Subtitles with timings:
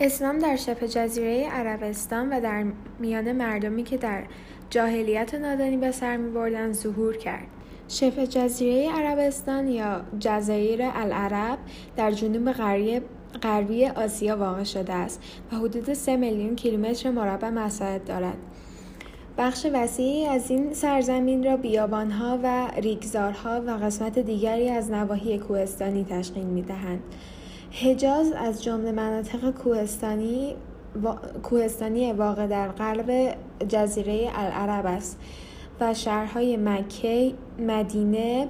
[0.00, 2.64] اسلام در شبه جزیره عربستان و در
[2.98, 4.22] میان مردمی که در
[4.70, 7.46] جاهلیت و نادانی به سر می بردن ظهور کرد.
[7.88, 11.58] شبه جزیره عربستان یا جزایر العرب
[11.96, 12.52] در جنوب
[13.42, 18.38] غربی آسیا واقع شده است و حدود 3 میلیون کیلومتر مربع مساحت دارد.
[19.38, 26.04] بخش وسیعی از این سرزمین را بیابانها و ریگزارها و قسمت دیگری از نواحی کوهستانی
[26.10, 27.02] تشکیل می‌دهند.
[27.82, 30.54] حجاز از جمله مناطق کوهستانی
[31.42, 33.36] کوهستانی واقع در غرب
[33.68, 35.18] جزیره العرب است
[35.80, 38.48] و شهرهای مکه، مدینه،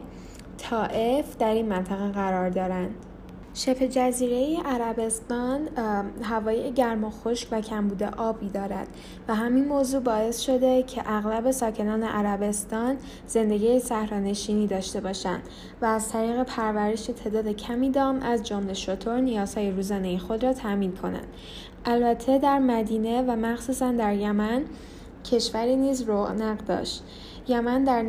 [0.59, 2.95] طائف در این منطقه قرار دارند.
[3.57, 5.69] شبه جزیره عربستان
[6.23, 8.89] هوای گرم و خشک و کمبود آبی دارد
[9.29, 12.97] و همین موضوع باعث شده که اغلب ساکنان عربستان
[13.27, 15.43] زندگی صحرانشینی داشته باشند
[15.83, 20.93] و از طریق پرورش تعداد کمی دام از جمله شطور نیازهای روزانه خود را تامین
[20.93, 21.27] کنند.
[21.85, 24.63] البته در مدینه و مخصوصا در یمن
[25.25, 27.03] کشوری نیز رونق داشت.
[27.49, 28.05] یمن در,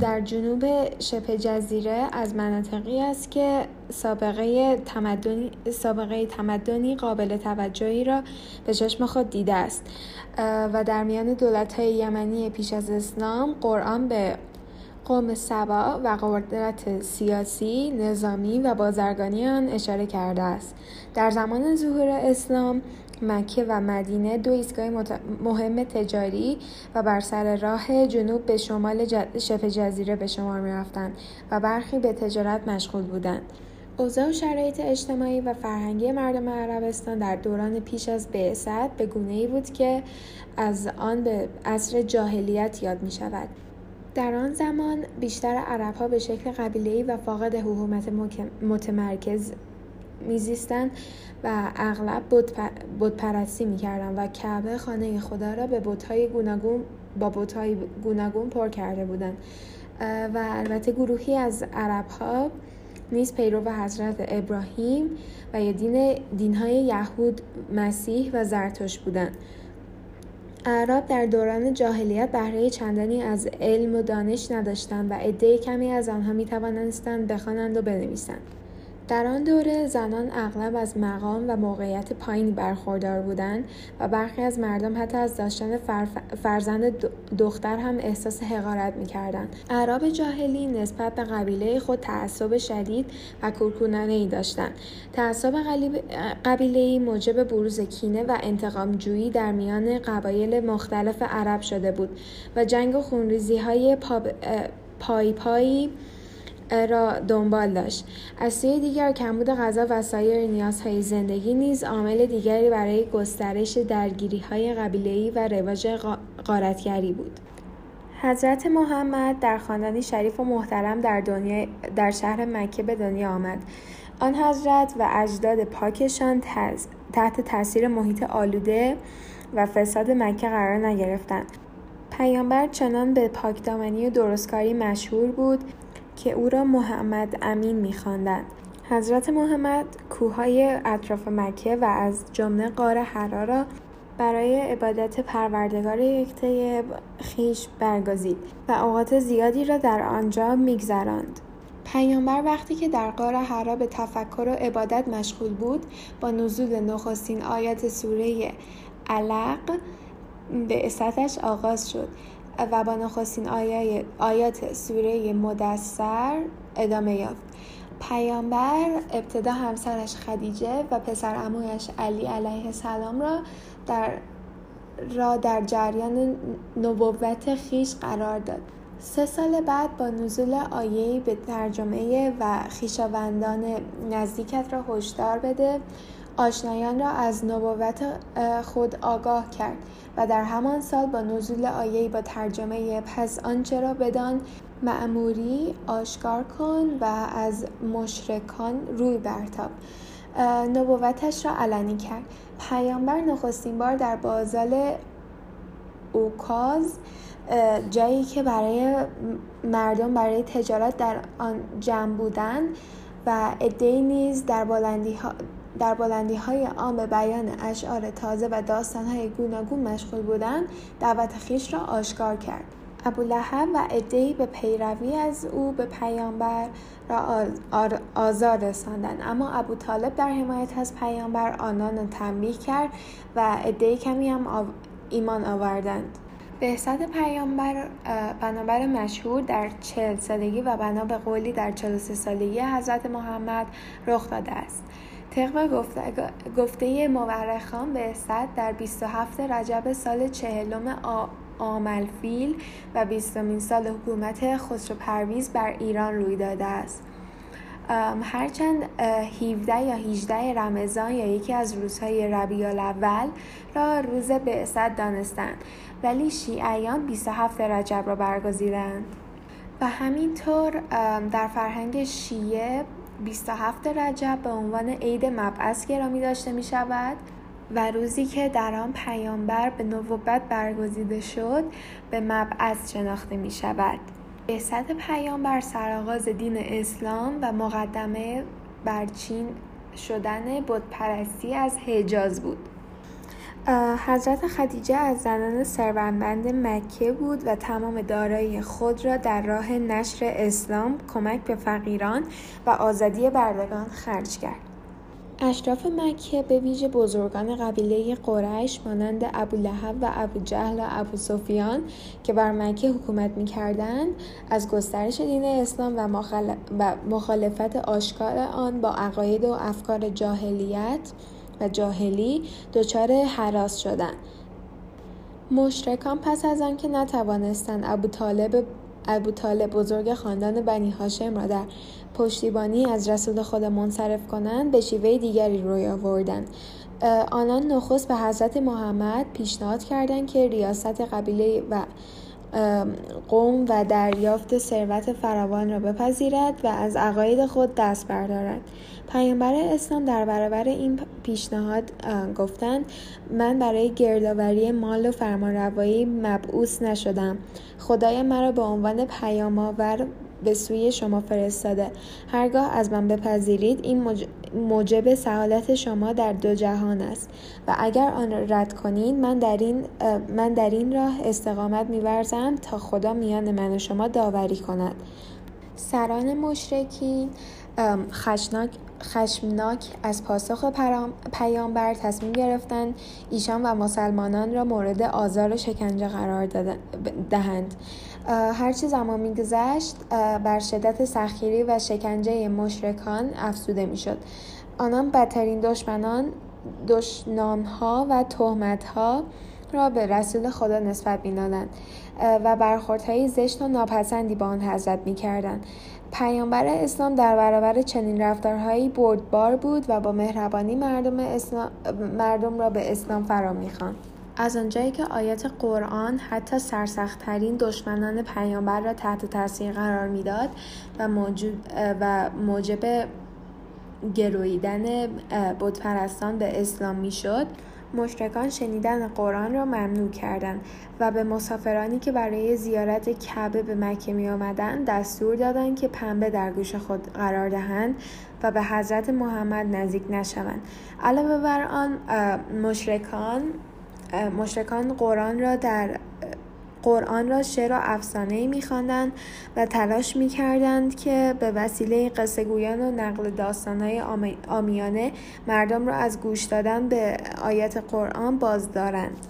[0.00, 0.64] در جنوب
[0.98, 8.22] شبه جزیره از مناطقی است که سابقه تمدنی, سابقه تمدنی قابل توجهی را
[8.66, 9.86] به چشم خود دیده است
[10.72, 14.36] و در میان دولت های یمنی پیش از اسلام قرآن به
[15.04, 20.74] قوم سبا و قدرت سیاسی، نظامی و بازرگانی آن اشاره کرده است.
[21.14, 22.82] در زمان ظهور اسلام
[23.22, 24.90] مکه و مدینه دو ایستگاه
[25.44, 26.58] مهم تجاری
[26.94, 29.06] و بر سر راه جنوب به شمال
[29.38, 31.16] شبه جزیره به شمار می رفتند
[31.50, 33.42] و برخی به تجارت مشغول بودند.
[33.98, 39.32] اوضاع و شرایط اجتماعی و فرهنگی مردم عربستان در دوران پیش از بعثت به گونه
[39.32, 40.02] ای بود که
[40.56, 43.48] از آن به عصر جاهلیت یاد می شود.
[44.14, 48.08] در آن زمان بیشتر عربها به شکل قبیله‌ای و فاقد حکومت
[48.62, 49.52] متمرکز
[50.20, 50.90] میزیستند
[51.44, 52.22] و اغلب
[53.00, 56.80] بتپرستی می‌کردند و کعبه خانه خدا را به بتهای گوناگون
[57.20, 59.36] با بتهای گوناگون پر کرده بودند.
[60.34, 62.50] و البته گروهی از عرب ها
[63.12, 65.10] نیز پیرو حضرت ابراهیم
[65.52, 67.40] و یا دین دینهای یهود
[67.74, 69.36] مسیح و زرتشت بودند.
[70.64, 76.08] اعراب در دوران جاهلیت بهره چندانی از علم و دانش نداشتند و عده کمی از
[76.08, 78.55] آنها می توانستند بخوانند و بنویسند.
[79.08, 83.64] در آن دوره زنان اغلب از مقام و موقعیت پایینی برخوردار بودند
[84.00, 85.76] و برخی از مردم حتی از داشتن
[86.42, 87.06] فرزند
[87.38, 89.56] دختر هم احساس حقارت می‌کردند.
[89.70, 93.06] اعراب جاهلی نسبت به قبیله خود تعصب شدید
[93.42, 93.52] و
[94.08, 94.72] ای داشتند.
[95.12, 95.54] تعصب
[96.60, 102.20] ای موجب بروز کینه و انتقامجویی در میان قبایل مختلف عرب شده بود
[102.56, 103.96] و جنگ و خونریزی های
[105.00, 105.90] پای پایی
[106.70, 108.06] را دنبال داشت.
[108.38, 114.38] از سوی دیگر کمبود غذا و سایر نیازهای زندگی نیز عامل دیگری برای گسترش درگیری
[114.38, 115.86] های قبیله‌ای و رواج
[116.44, 117.40] قارتگری بود.
[118.22, 121.66] حضرت محمد در خاندانی شریف و محترم در, دنیا
[121.96, 123.58] در شهر مکه به دنیا آمد.
[124.20, 126.42] آن حضرت و اجداد پاکشان
[127.12, 128.96] تحت تاثیر محیط آلوده
[129.54, 131.46] و فساد مکه قرار نگرفتند.
[132.18, 135.60] پیامبر چنان به پاکدامنی و درستکاری مشهور بود
[136.16, 138.46] که او را محمد امین می‌خواندند.
[138.90, 143.64] حضرت محمد کوههای اطراف مکه و از جمله غار حرا را
[144.18, 146.82] برای عبادت پروردگار یکته
[147.18, 148.36] خیش برگزید
[148.68, 151.40] و اوقات زیادی را در آنجا میگذراند
[151.92, 155.86] پیامبر وقتی که در غار حرا به تفکر و عبادت مشغول بود
[156.20, 158.52] با نزول نخستین آیات سوره
[159.08, 159.78] علق
[160.68, 162.08] به استش آغاز شد
[162.58, 163.48] و با نخستین
[164.18, 166.42] آیات سوره مدثر
[166.76, 167.42] ادامه یافت.
[168.00, 173.38] پیامبر ابتدا همسرش خدیجه و پسر امویش علی علیه السلام را
[173.86, 174.10] در
[175.14, 176.36] را در جریان
[176.76, 178.60] نبوت خیش قرار داد.
[178.98, 183.64] سه سال بعد با نزول آیه به ترجمه و خیشاوندان
[184.10, 185.80] نزدیکت را هشدار بده
[186.36, 188.02] آشنایان را از نبوت
[188.62, 189.76] خود آگاه کرد.
[190.16, 194.40] و در همان سال با نزول آیه با ترجمه پس آنچه را بدان
[194.82, 197.04] معموری آشکار کن و
[197.34, 199.70] از مشرکان روی برتاب.
[200.74, 202.22] نبوتش را علنی کرد.
[202.70, 204.92] پیامبر نخستین بار در بازال
[206.12, 206.92] اوکاز
[207.90, 208.96] جایی که برای
[209.64, 212.68] مردم برای تجارت در آن جمع بودند
[213.26, 215.32] و ادهی نیز در بلندی ها
[215.78, 220.64] در بلندی های عام به بیان اشعار تازه و داستان های گوناگون مشغول بودند
[221.00, 222.64] دعوت خیش را آشکار کرد.
[223.04, 226.68] ابولهب و عدهای به پیروی از او به پیامبر
[227.08, 227.46] را
[228.14, 229.18] آزار رساندند.
[229.24, 232.90] اما ابو طالب در حمایت از پیامبر آنان را تنبیه کرد
[233.36, 234.46] و عدهای کمی هم
[235.10, 236.18] ایمان آوردند.
[236.60, 237.86] بعثت پیامبر
[238.40, 243.66] بنابر مشهور در چهل سالگی و بنا به قولی در چهل سالگی حضرت محمد
[244.06, 244.84] رخ داده است.
[245.36, 245.84] طبق
[246.56, 248.12] گفته, مورخان به
[248.56, 250.98] در 27 رجب سال چهلم
[251.58, 252.54] آملفیل
[252.94, 257.02] و بیستمین سال حکومت خسرو پرویز بر ایران روی داده است.
[258.22, 258.82] هرچند
[259.40, 263.28] 17 یا 18 رمضان یا یکی از روزهای ربیع الاول
[263.74, 265.64] را روز بعثت دانستند
[266.02, 269.04] ولی شیعیان 27 رجب را برگزیدند.
[269.80, 270.70] و همینطور
[271.32, 272.84] در فرهنگ شیعه
[273.24, 277.16] 27 رجب به عنوان عید مبعث گرامی داشته می شود
[277.74, 281.64] و روزی که در آن پیامبر به نوبت برگزیده شد
[282.10, 284.00] به مبعث شناخته می شود
[284.48, 288.44] بعثت پیامبر سرآغاز دین اسلام و مقدمه
[288.84, 289.48] بر چین
[289.96, 292.75] شدن بتپرستی از حجاز بود.
[294.06, 300.32] حضرت خدیجه از زنان ثروتمند مکه بود و تمام دارایی خود را در راه نشر
[300.36, 302.22] اسلام کمک به فقیران
[302.66, 304.60] و آزادی بردگان خرج کرد.
[305.38, 311.80] اشراف مکه به ویژه بزرگان قبیله قریش مانند ابولهب و ابو جهل و ابو سفیان
[312.22, 314.08] که بر مکه حکومت می‌کردند
[314.50, 316.08] از گسترش دین اسلام و
[317.08, 321.12] مخالفت آشکار آن با عقاید و افکار جاهلیت
[321.60, 322.42] و جاهلی
[322.74, 324.16] دچار حراس شدند
[325.50, 328.64] مشرکان پس از آنکه نتوانستند ابو طالب
[329.08, 331.64] ابو طالب بزرگ خاندان بنی هاشم را در
[332.14, 336.48] پشتیبانی از رسول خود منصرف کنند به شیوه دیگری روی آوردند.
[337.32, 341.82] آنان نخست به حضرت محمد پیشنهاد کردند که ریاست قبیله و
[343.28, 348.60] قوم و دریافت ثروت فراوان را بپذیرد و از عقاید خود دست بردارد
[349.12, 351.90] پیامبر اسلام در برابر این پیشنهاد
[352.36, 352.84] گفتند
[353.30, 357.38] من برای گردآوری مال و فرمانروایی مبعوث نشدم.
[357.78, 360.06] خدای مرا به عنوان پیامآور
[360.44, 361.90] به سوی شما فرستاده.
[362.32, 364.16] هرگاه از من بپذیرید این
[364.54, 367.30] موجب سعادت شما در دو جهان است.
[367.68, 369.84] و اگر آن را رد کنید من در این,
[370.36, 374.94] من در این راه استقامت میورزم تا خدا میان من و شما داوری کند.
[375.76, 377.28] سران مشرکین
[378.12, 378.70] خشناک
[379.02, 380.64] خشمناک از پاسخ
[381.32, 382.94] پیامبر تصمیم گرفتند
[383.30, 386.46] ایشان و مسلمانان را مورد آزار و شکنجه قرار
[387.30, 387.74] دهند.
[388.28, 389.96] هرچی زمان میگذشت
[390.44, 394.18] بر شدت سخیری و شکنجه مشرکان افزوده می‌شد.
[394.78, 396.24] آنان بدترین دشمنان
[396.88, 399.22] دشنامها و تهمتها
[399.72, 401.68] را به رسول خدا نسبت می‌دادند
[402.44, 405.66] و برخوردهای زشت و ناپسندی با آن حضرت می‌کردند.
[406.12, 411.70] پیامبر اسلام در برابر چنین رفتارهایی بردبار بود و با مهربانی مردم, اسلام،
[412.18, 413.96] مردم را به اسلام فرا می‌خواند.
[414.36, 420.48] از آنجایی که آیات قرآن حتی سرسختترین دشمنان پیامبر را تحت تاثیر قرار می‌داد
[420.98, 421.08] و,
[422.00, 423.06] و موجب
[424.14, 425.06] گرویدن
[425.60, 427.46] بتپرستان به اسلام می‌شد
[427.94, 430.60] مشرکان شنیدن قرآن را ممنوع کردند
[431.00, 436.30] و به مسافرانی که برای زیارت کعبه به مکه می آمدند دستور دادند که پنبه
[436.30, 437.94] در گوش خود قرار دهند
[438.42, 440.62] و به حضرت محمد نزدیک نشوند.
[441.02, 441.98] علاوه بر آن
[442.62, 443.42] مشرکان
[444.38, 445.96] مشرکان قرآن را در
[446.86, 449.12] قرآن را شعر و افسانه میخواندند
[449.56, 454.02] و تلاش می‌کردند که به وسیله قصه گویان و نقل داستانهای
[454.48, 455.12] آمیانه
[455.46, 459.26] مردم را از گوش دادن به آیت قرآن باز دارند.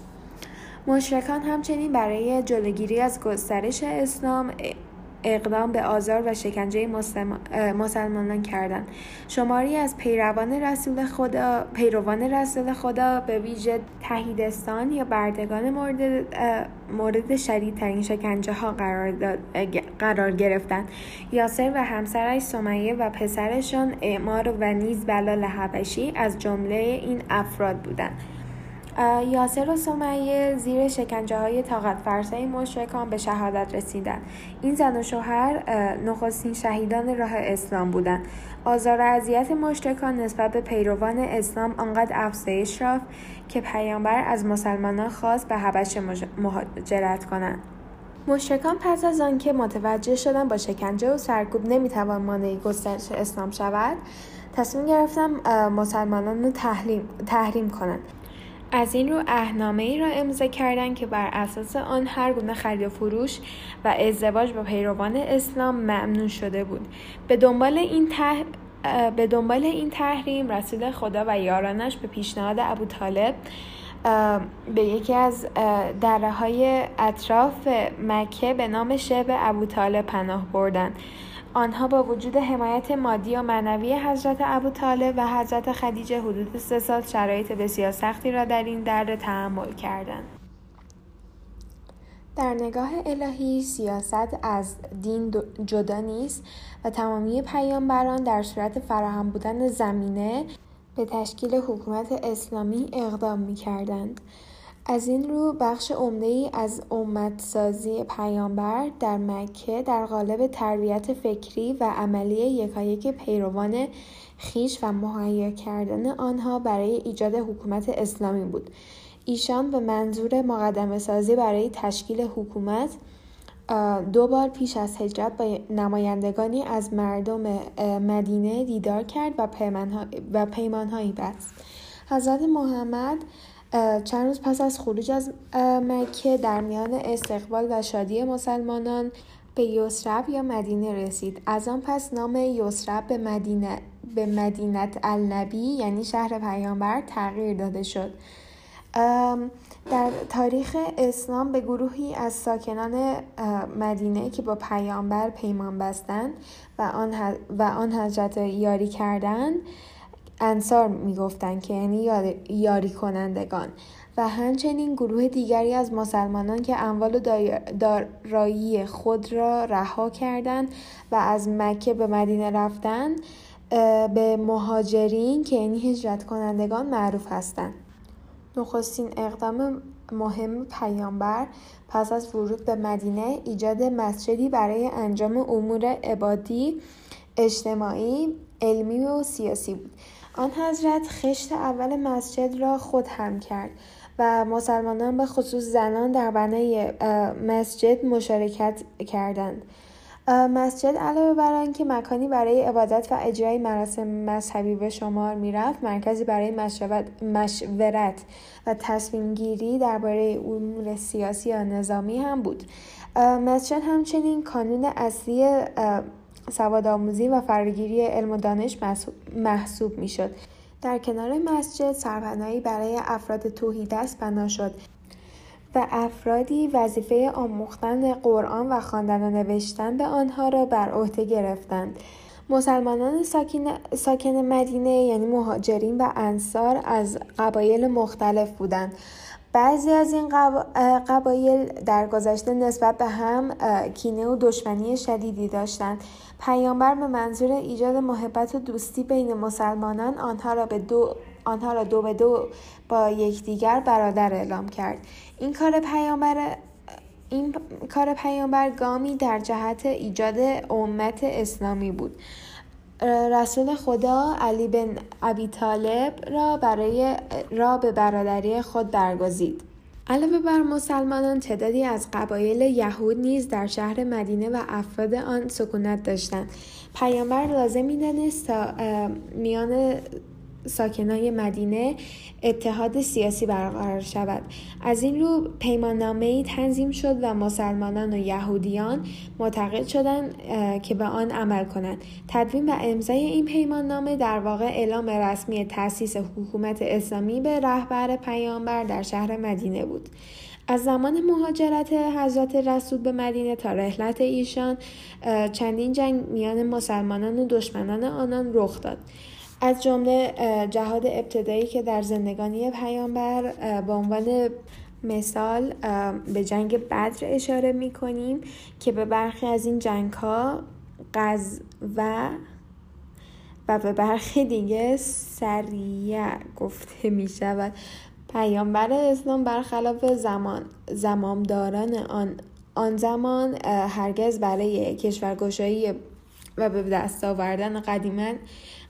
[0.86, 4.52] مشرکان همچنین برای جلوگیری از گسترش اسلام
[5.26, 6.86] اقدام به آزار و شکنجه
[7.74, 8.88] مسلمانان کردند
[9.28, 16.26] شماری از پیروان رسول خدا پیروان رسول خدا به ویژه تهیدستان یا بردگان مورد
[16.92, 19.12] مورد شدیدترین شکنجه ها قرار,
[19.98, 20.88] قرار گرفتند
[21.32, 27.76] یاسر و همسرش سمیه و پسرشان اعمار و نیز بلال حبشی از جمله این افراد
[27.76, 28.35] بودند.
[29.30, 34.22] یاسر و سمیه زیر شکنجه های طاقت فرسای مشرکان به شهادت رسیدند
[34.62, 35.62] این زن و شوهر
[36.04, 38.26] نخستین شهیدان راه اسلام بودند
[38.64, 43.04] آزار و اذیت مشرکان نسبت به پیروان اسلام آنقدر افزایش یافت
[43.48, 45.98] که پیامبر از مسلمانان خواست به حبش
[46.38, 47.58] مهاجرت کنند.
[48.28, 53.96] مشرکان پس از آنکه متوجه شدن با شکنجه و سرکوب نمی‌توان مانعی گسترش اسلام شود
[54.56, 55.30] تصمیم گرفتن
[55.68, 58.00] مسلمانان رو تحریم, تحریم کنند.
[58.72, 62.82] از این رو اهنامه ای را امضا کردند که بر اساس آن هر گونه خرید
[62.82, 63.38] و فروش
[63.84, 66.88] و ازدواج با پیروان اسلام ممنوع شده بود.
[67.28, 68.44] به دنبال این ته...
[69.16, 73.34] به دنبال این تحریم رسول خدا و یارانش به پیشنهاد ابو طالب
[74.74, 75.46] به یکی از
[76.00, 77.68] دره های اطراف
[78.02, 80.96] مکه به نام شب ابو طالب پناه بردند.
[81.56, 86.78] آنها با وجود حمایت مادی و معنوی حضرت ابو طالب و حضرت خدیجه حدود سه
[86.78, 90.24] سال شرایط بسیار سختی را در این در تحمل کردند.
[92.36, 95.34] در نگاه الهی سیاست از دین
[95.66, 96.44] جدا نیست
[96.84, 100.44] و تمامی پیامبران در صورت فراهم بودن زمینه
[100.96, 104.20] به تشکیل حکومت اسلامی اقدام می کردند.
[104.88, 111.72] از این رو بخش عمده ای از امتسازی پیامبر در مکه در قالب تربیت فکری
[111.72, 113.86] و عملی یکایک پیروان
[114.38, 118.70] خیش و مهیا کردن آنها برای ایجاد حکومت اسلامی بود.
[119.24, 122.90] ایشان به منظور مقدمه سازی برای تشکیل حکومت
[124.12, 127.42] دو بار پیش از هجرت با نمایندگانی از مردم
[127.98, 129.32] مدینه دیدار کرد
[130.32, 131.54] و پیمانهایی بست.
[132.08, 133.18] حضرت محمد
[134.04, 135.32] چند روز پس از خروج از
[135.82, 139.12] مکه در میان استقبال و شادی مسلمانان
[139.54, 141.42] به یسرب یا مدینه رسید.
[141.46, 143.78] از آن پس نام یسرب به مدینه
[144.14, 148.10] به مدینت النبی یعنی شهر پیامبر تغییر داده شد.
[149.90, 153.16] در تاریخ اسلام به گروهی از ساکنان
[153.78, 156.32] مدینه که با پیامبر پیمان بستند
[156.78, 157.14] و آن,
[157.58, 159.54] و آن حضرت یاری کردند
[160.40, 162.10] انصار می‌گفتند که یعنی
[162.48, 163.68] یاری کنندگان
[164.16, 167.20] و همچنین گروه دیگری از مسلمانان که اموال و
[167.80, 170.68] دارایی خود را رها کردند
[171.12, 173.20] و از مکه به مدینه رفتند
[174.14, 177.74] به مهاجرین که یعنی هجرت کنندگان معروف هستند.
[178.56, 181.46] نخستین اقدام مهم پیامبر
[181.88, 186.80] پس از ورود به مدینه ایجاد مسجدی برای انجام امور عبادی
[187.36, 189.90] اجتماعی علمی و سیاسی بود.
[190.36, 193.70] آن حضرت خشت اول مسجد را خود هم کرد
[194.18, 196.92] و مسلمانان به خصوص زنان در بنای
[197.46, 199.62] مسجد مشارکت کردند.
[200.28, 206.24] مسجد علاوه بر آنکه مکانی برای عبادت و اجرای مراسم مذهبی به شمار می‌رفت مرکزی
[206.24, 206.50] برای
[207.22, 208.24] مشورت
[208.66, 212.62] و تصمیم گیری درباره امور سیاسی یا نظامی هم بود.
[213.16, 215.48] مسجد همچنین کانون اصلی
[216.50, 218.78] سوادآموزی و فراگیری علم و دانش
[219.36, 220.30] محسوب می‌شد.
[220.82, 224.74] در کنار مسجد سرپناهی برای افراد توحیدست بنا شد
[225.74, 231.98] و افرادی وظیفه آموختن قرآن و خواندن و نوشتن به آنها را بر عهده گرفتند.
[232.48, 238.94] مسلمانان ساکن, ساکن مدینه یعنی مهاجرین و انصار از قبایل مختلف بودند.
[239.52, 240.28] بعضی از این
[241.08, 243.54] قبایل در گذشته نسبت به هم
[243.94, 246.00] کینه و دشمنی شدیدی داشتند.
[246.40, 251.84] پیامبر به منظور ایجاد محبت و دوستی بین مسلمانان آنها را به دو آنها را
[251.84, 252.48] دو به دو
[252.88, 254.98] با یکدیگر برادر اعلام کرد.
[255.38, 256.56] این کار پیامبر
[257.30, 257.54] این
[257.94, 260.36] کار پیامبر گامی در جهت ایجاد
[260.70, 262.16] امت اسلامی بود.
[263.32, 267.16] رسول خدا علی بن ابی طالب را برای
[267.50, 269.62] را به برادری خود برگزید.
[270.08, 276.02] علاوه بر مسلمانان تعدادی از قبایل یهود نیز در شهر مدینه و افراد آن سکونت
[276.02, 276.50] داشتند.
[276.94, 278.74] پیامبر لازم می‌دانست تا
[279.34, 279.94] میان
[280.66, 281.94] ساکنای مدینه
[282.42, 284.42] اتحاد سیاسی برقرار شود.
[284.80, 289.06] از این رو پیماننامه تنظیم شد و مسلمانان و یهودیان
[289.38, 290.34] معتقد شدند
[290.82, 291.98] که به آن عمل کنند.
[292.28, 298.84] تدوین و امضای این پیماننامه در واقع اعلام رسمی تأسیس حکومت اسلامی به رهبر پیامبر
[298.84, 300.08] در شهر مدینه بود.
[300.68, 304.76] از زمان مهاجرت حضرت رسول به مدینه تا رحلت ایشان
[305.52, 308.98] چندین جنگ میان مسلمانان و دشمنان آنان رخ داد.
[309.60, 310.34] از جمله
[310.70, 314.48] جهاد ابتدایی که در زندگانی پیامبر به عنوان
[315.04, 315.74] مثال
[316.34, 318.40] به جنگ بدر اشاره می کنیم
[318.80, 320.60] که به برخی از این جنگ ها
[321.14, 321.60] قز
[321.96, 322.28] و
[323.68, 327.72] و به برخی دیگه سریع گفته می شود
[328.32, 332.36] پیامبر اسلام برخلاف زمان زمامداران آن
[332.74, 335.94] آن زمان هرگز برای کشورگشایی
[336.56, 338.36] و به دست آوردن قدیمت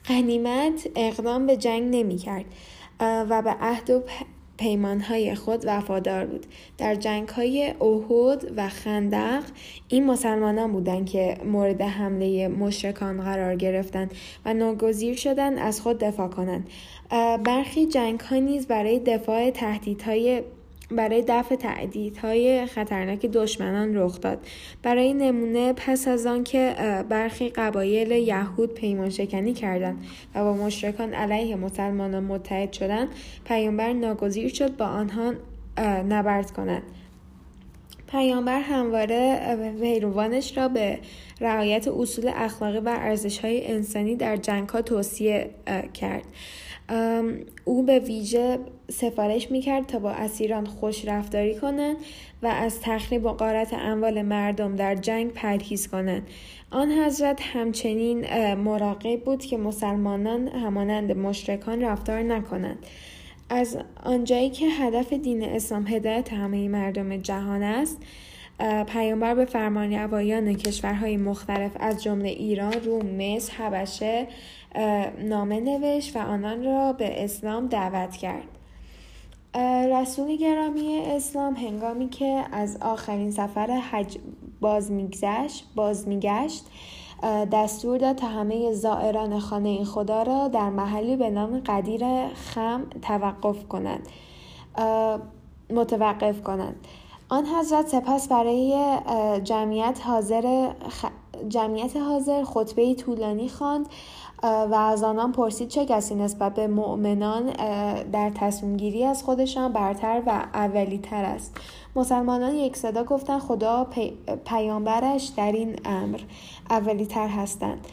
[0.09, 2.45] غنیمت اقدام به جنگ نمی کرد
[3.01, 4.03] و به عهد و
[4.59, 6.47] پیمانهای خود وفادار بود.
[6.79, 9.43] در جنگ های اوهود و خندق
[9.89, 16.29] این مسلمانان بودند که مورد حمله مشرکان قرار گرفتند و ناگزیر شدند از خود دفاع
[16.29, 16.69] کنند.
[17.45, 20.43] برخی جنگ ها نیز برای دفاع تهدیدهای
[20.91, 24.47] برای دفع تعدیدهای خطرناک دشمنان رخ داد.
[24.83, 26.75] برای نمونه پس از آنکه
[27.09, 33.09] برخی قبایل یهود پیمان شکنی کردند و با مشرکان علیه مسلمانان متحد شدند
[33.45, 35.35] پیامبر ناگزیر شد با آنها
[36.09, 36.83] نبرد کند.
[38.11, 39.41] پیامبر همواره
[39.81, 40.99] پیروانش را به
[41.41, 45.51] رعایت اصول اخلاقی و ارزشهای انسانی در جنگ ها توصیه
[45.95, 46.25] کرد.
[47.65, 48.59] او به ویژه
[48.91, 51.97] سفارش می‌کرد تا با اسیران خوش رفتاری کنند
[52.43, 56.27] و از تخریب و قارت اموال مردم در جنگ پرهیز کنند.
[56.71, 62.79] آن حضرت همچنین مراقب بود که مسلمانان همانند مشرکان رفتار نکنند.
[63.51, 68.03] از آنجایی که هدف دین اسلام هدایت همه مردم جهان است
[68.87, 74.27] پیامبر به فرمانروایان کشورهای مختلف از جمله ایران، روم، مصر، حبشه
[75.19, 78.49] نامه نوشت و آنان را به اسلام دعوت کرد.
[79.93, 84.19] رسول گرامی اسلام هنگامی که از آخرین سفر حج
[84.61, 86.65] باز میگذشت باز میگشت
[87.53, 93.69] دستور داد تا همه زائران خانه خدا را در محلی به نام قدیر خم توقف
[93.69, 94.09] کنند
[95.71, 96.87] متوقف کنند
[97.29, 98.99] آن حضرت سپس برای
[99.45, 100.73] جمعیت حاضر
[101.49, 103.89] جمعیت حاضر خطبه طولانی خواند
[104.43, 107.47] و از آنان پرسید چه کسی نسبت به مؤمنان
[108.13, 111.57] در تصمیم گیری از خودشان برتر و اولی تر است.
[111.97, 113.87] مسلمانان یک صدا گفتند خدا
[114.45, 116.21] پیامبرش در این امر
[116.71, 117.87] اولی تر هستند.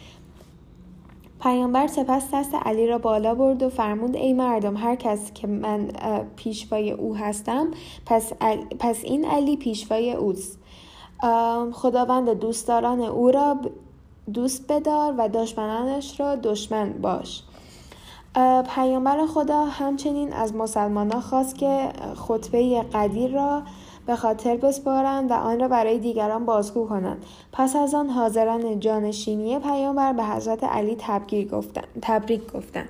[1.44, 5.92] پیامبر سپس دست علی را بالا برد و فرمود ای مردم هر کس که من
[6.36, 7.68] پیشوای او هستم
[8.06, 8.34] پس,
[8.80, 10.60] پس این علی پیشوای اوست.
[11.72, 13.58] خداوند دوستداران او را
[14.34, 17.44] دوست بدار و دشمنانش را دشمن باش.
[18.76, 23.64] پیامبر خدا همچنین از مسلمانان خواست که خطبه قدیر را
[24.05, 27.25] به خاطر بسپارند و آن را برای دیگران بازگو کنند.
[27.51, 31.50] پس از آن حاضران جانشینی پیامبر به حضرت علی تبریک
[32.51, 32.87] گفتند.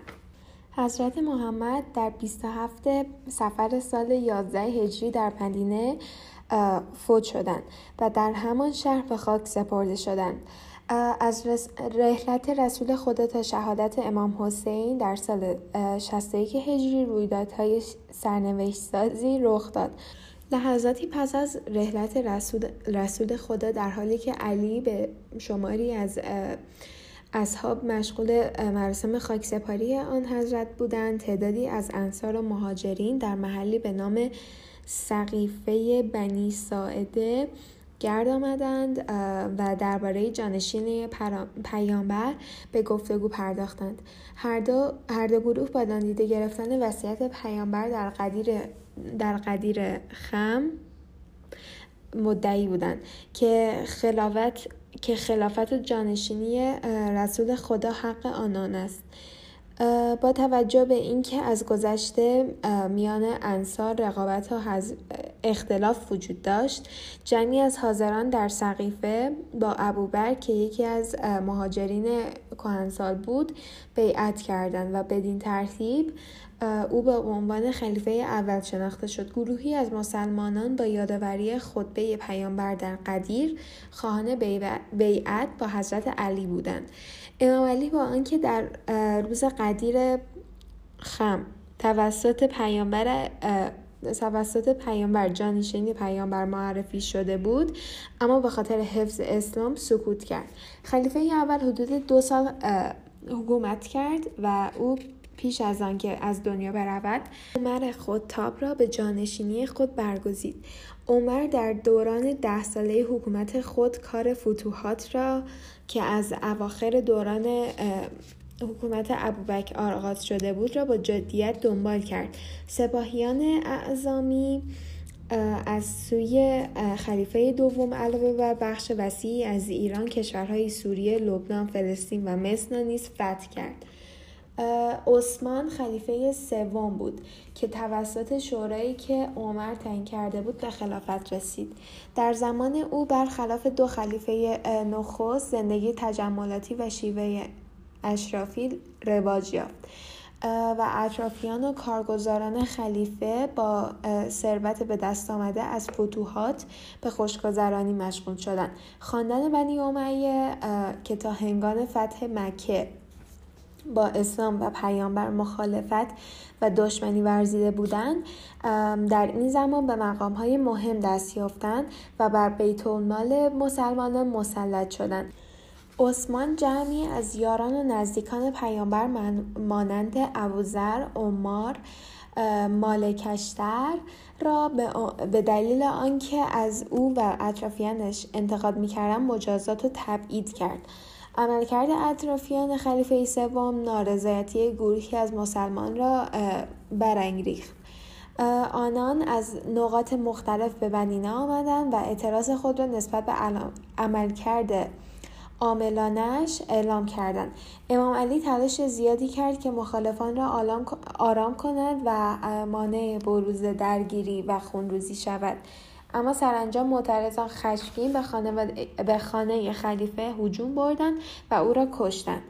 [0.72, 2.84] حضرت محمد در 27
[3.28, 5.98] سفر سال 11 هجری در مدینه
[7.08, 7.64] فوت شدند
[8.00, 10.42] و در همان شهر به خاک سپرده شدند.
[11.20, 11.48] از
[11.96, 15.56] رحلت رسول خدا تا شهادت امام حسین در سال
[16.00, 19.92] 61 هجری رویدادهای سرنوشت سازی رخ داد.
[20.54, 26.20] لحظاتی پس از رحلت رسول, رسول خدا در حالی که علی به شماری از
[27.34, 33.92] اصحاب مشغول مراسم خاکسپاری آن حضرت بودند تعدادی از انصار و مهاجرین در محلی به
[33.92, 34.30] نام
[34.86, 37.48] سقیفه بنی ساعده
[38.00, 39.06] گرد آمدند
[39.58, 41.08] و درباره جانشین
[41.64, 42.34] پیامبر
[42.72, 44.02] به گفتگو پرداختند.
[44.36, 48.62] هر دو, هر دو گروه با داندیده گرفتن وصیت پیامبر در قدیر,
[49.20, 50.64] در قدیر خم
[52.16, 52.98] مدعی بودند
[53.34, 54.68] که خلافت
[55.02, 56.74] که خلافت جانشینی
[57.16, 59.04] رسول خدا حق آنان است.
[60.22, 62.56] با توجه به اینکه از گذشته
[62.90, 64.56] میان انصار رقابت و
[65.44, 66.90] اختلاف وجود داشت
[67.24, 72.06] جمعی از حاضران در سقیفه با ابوبکر که یکی از مهاجرین
[72.58, 73.52] کهنسال بود
[73.96, 76.14] بیعت کردند و بدین ترتیب
[76.90, 79.34] او به عنوان خلیفه اول شناخته شد.
[79.34, 83.60] گروهی از مسلمانان با یادآوری خطبه پیامبر در قدیر
[83.92, 84.36] خواهان
[84.94, 86.90] بیعت با حضرت علی بودند.
[87.40, 88.64] امام علی با آنکه در
[89.22, 90.18] روز قدیر
[91.00, 91.46] خم
[91.80, 93.30] توسط پیامبر
[94.20, 97.78] توسط پیامبر جانشین پیامبر معرفی شده بود
[98.22, 100.48] اما به خاطر حفظ اسلام سکوت کرد.
[100.84, 102.50] خلیفه اول حدود دو سال
[103.30, 104.96] حکومت کرد و او
[105.38, 107.22] پیش از آنکه از دنیا برود
[107.56, 110.66] عمر خودتاب را به جانشینی خود برگزید
[111.08, 115.44] عمر در دوران ده ساله حکومت خود کار فتوحات را
[115.88, 117.46] که از اواخر دوران
[118.62, 124.64] حکومت ابوبکر آغاز شده بود را با جدیت دنبال کرد سپاهیان اعظامی
[125.66, 126.64] از سوی
[126.98, 133.10] خلیفه دوم علاوه بر بخش وسیعی از ایران کشورهای سوریه، لبنان، فلسطین و مصر نیز
[133.10, 133.86] فتح کرد.
[135.08, 137.22] عثمان خلیفه سوم بود
[137.56, 141.78] که توسط شورایی که عمر تعیین کرده بود به خلافت رسید.
[142.16, 144.60] در زمان او برخلاف دو خلیفه
[144.92, 147.46] نخست زندگی تجملاتی و شیوه
[148.04, 149.88] اشرافی رواج یافت.
[150.46, 153.90] و اطرافیان و کارگزاران خلیفه با
[154.30, 156.66] ثروت به دست آمده از فتوحات
[157.02, 158.72] به خوشگذرانی مشغول شدند.
[159.00, 160.58] خواندن بنی امیه
[161.04, 162.88] که تا هنگام فتح مکه
[163.96, 166.08] با اسلام و پیامبر مخالفت
[166.62, 168.24] و دشمنی ورزیده بودند
[169.10, 171.86] در این زمان به مقام های مهم دست یافتند
[172.20, 175.34] و بر بیت المال مسلمانان مسلط شدند.
[176.00, 179.08] عثمان جمعی از یاران و نزدیکان پیامبر
[179.60, 181.78] مانند ابوذر عمار
[182.68, 183.94] مالکشتر
[184.42, 184.72] را
[185.32, 190.80] به دلیل آنکه از او و اطرافیانش انتقاد می‌کردن مجازات و تبعید کرد.
[191.38, 196.26] عملکرد اطرافیان خلیفه سوم نارضایتی گروهی از مسلمان را
[196.92, 197.76] برانگیخت.
[198.74, 203.34] آنان از نقاط مختلف به بنینه آمدند و اعتراض خود را نسبت به
[203.98, 204.90] عملکرد
[205.60, 207.52] عاملانش اعلام کردند.
[207.90, 210.66] امام علی تلاش زیادی کرد که مخالفان را
[211.20, 215.58] آرام کند و مانع بروز درگیری و خونروزی شود.
[216.14, 221.18] اما سرانجام معترضان خشمگین به خانه, به خانه خلیفه هجوم بردند
[221.52, 222.44] و او را کشتند.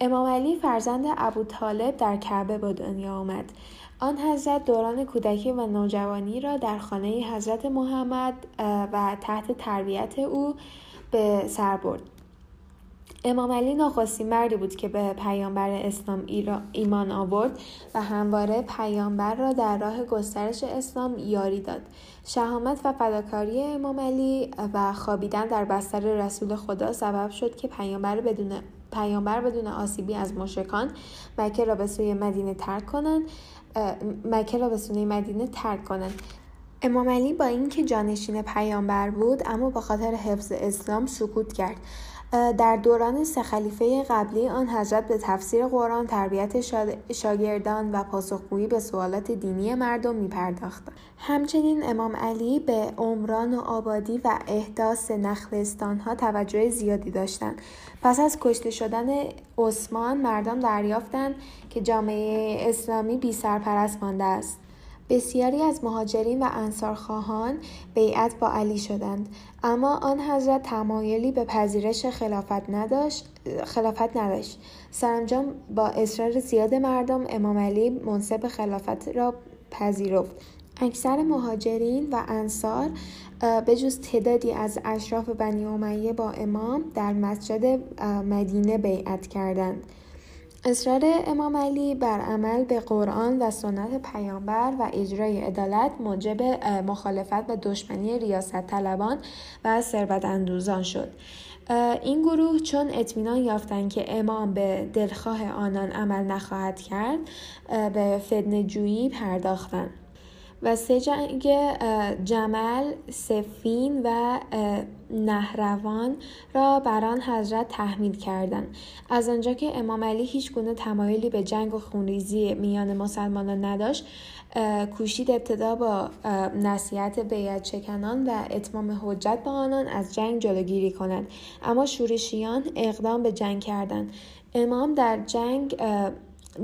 [0.00, 3.44] امام علی فرزند ابو طالب در کعبه به دنیا آمد.
[4.00, 8.34] آن حضرت دوران کودکی و نوجوانی را در خانه حضرت محمد
[8.92, 10.54] و تحت تربیت او
[11.10, 12.02] به سر برد.
[13.24, 16.24] امام علی نخستین مردی بود که به پیامبر اسلام
[16.72, 17.58] ایمان آورد
[17.94, 21.82] و همواره پیامبر را در راه گسترش اسلام یاری داد.
[22.26, 28.20] شهامت و فداکاری امام علی و خوابیدن در بستر رسول خدا سبب شد که پیامبر
[28.20, 28.52] بدون
[28.92, 30.90] پیامبر بدون آسیبی از مشرکان
[31.38, 33.22] مکه را به سوی مدینه ترک کنند
[34.24, 36.22] مکه را به سوی مدینه ترک کنند.
[36.82, 41.76] امام علی با اینکه جانشین پیامبر بود اما به خاطر حفظ اسلام سکوت کرد.
[42.34, 46.60] در دوران سه خلیفه قبلی آن حضرت به تفسیر قرآن تربیت
[47.12, 50.82] شاگردان و پاسخگویی به سوالات دینی مردم می پرداخت.
[51.18, 57.62] همچنین امام علی به عمران و آبادی و احداث نخلستان ها توجه زیادی داشتند.
[58.02, 59.08] پس از کشته شدن
[59.58, 61.34] عثمان مردم دریافتند
[61.70, 64.63] که جامعه اسلامی بی سرپرست مانده است.
[65.08, 67.58] بسیاری از مهاجرین و انصارخواهان
[67.94, 69.28] بیعت با علی شدند
[69.62, 73.28] اما آن حضرت تمایلی به پذیرش خلافت نداشت
[73.64, 74.60] خلافت نداشت.
[74.90, 79.34] سرانجام با اصرار زیاد مردم امام علی منصب خلافت را
[79.70, 80.30] پذیرفت.
[80.80, 82.90] اکثر مهاجرین و انصار
[83.66, 87.64] به جز تعدادی از اشراف بنی امیه با امام در مسجد
[88.04, 89.84] مدینه بیعت کردند.
[90.66, 96.42] اصرار امام علی بر عمل به قرآن و سنت پیامبر و اجرای عدالت موجب
[96.86, 99.18] مخالفت و دشمنی ریاست طلبان
[99.64, 101.08] و ثروت اندوزان شد
[102.02, 107.18] این گروه چون اطمینان یافتند که امام به دلخواه آنان عمل نخواهد کرد
[107.94, 109.90] به فتنجویی پرداختند.
[110.62, 111.48] و سه جنگ
[112.24, 114.38] جمل، سفین و
[115.14, 116.16] نهروان
[116.54, 118.76] را بر آن حضرت تحمیل کردند.
[119.10, 124.06] از آنجا که امام علی هیچ گونه تمایلی به جنگ و خونریزی میان مسلمانان نداشت
[124.98, 126.10] کوشید ابتدا با
[126.54, 131.26] نصیحت بیعت چکنان و اتمام حجت با آنان از جنگ جلوگیری کنند.
[131.62, 134.12] اما شورشیان اقدام به جنگ کردند.
[134.54, 135.76] امام در جنگ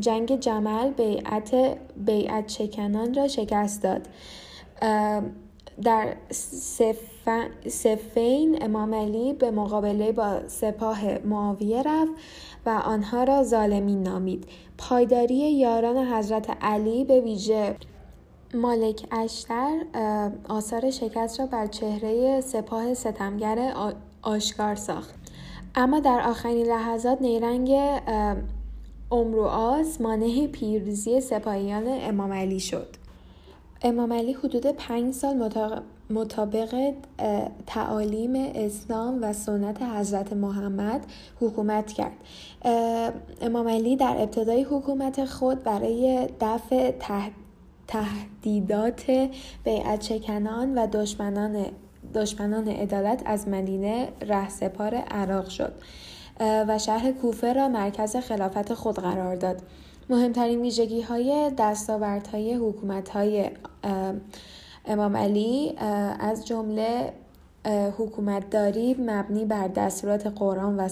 [0.00, 4.08] جنگ جمل بیعت, بیعت چکنان را شکست داد.
[5.82, 6.16] در
[7.68, 12.12] سفین امام علی به مقابله با سپاه معاویه رفت
[12.66, 14.46] و آنها را ظالمین نامید.
[14.78, 17.76] پایداری یاران حضرت علی به ویژه
[18.54, 19.78] مالک اشتر
[20.48, 23.74] آثار شکست را بر چهره سپاه ستمگر
[24.22, 25.14] آشکار ساخت.
[25.74, 28.00] اما در آخرین لحظات نیرنگ
[29.12, 32.88] امروآس مانع پیروزی سپاهیان امام علی شد.
[33.82, 35.36] امام علی حدود پنج سال
[36.10, 36.92] مطابق
[37.66, 41.06] تعالیم اسلام و سنت حضرت محمد
[41.40, 42.16] حکومت کرد.
[43.42, 46.92] امام علی در ابتدای حکومت خود برای دفع
[47.86, 49.28] تهدیدات
[49.64, 51.66] بیعت چکنان و دشمنان
[52.14, 55.72] دشمنان عدالت از مدینه رهسپار عراق شد
[56.40, 59.62] و شهر کوفه را مرکز خلافت خود قرار داد.
[60.10, 61.50] مهمترین ویژگی های
[62.32, 63.50] های حکومت های
[64.90, 65.74] امام علی
[66.20, 67.12] از جمله
[67.66, 70.88] حکومتداری مبنی بر دستورات قرآن و,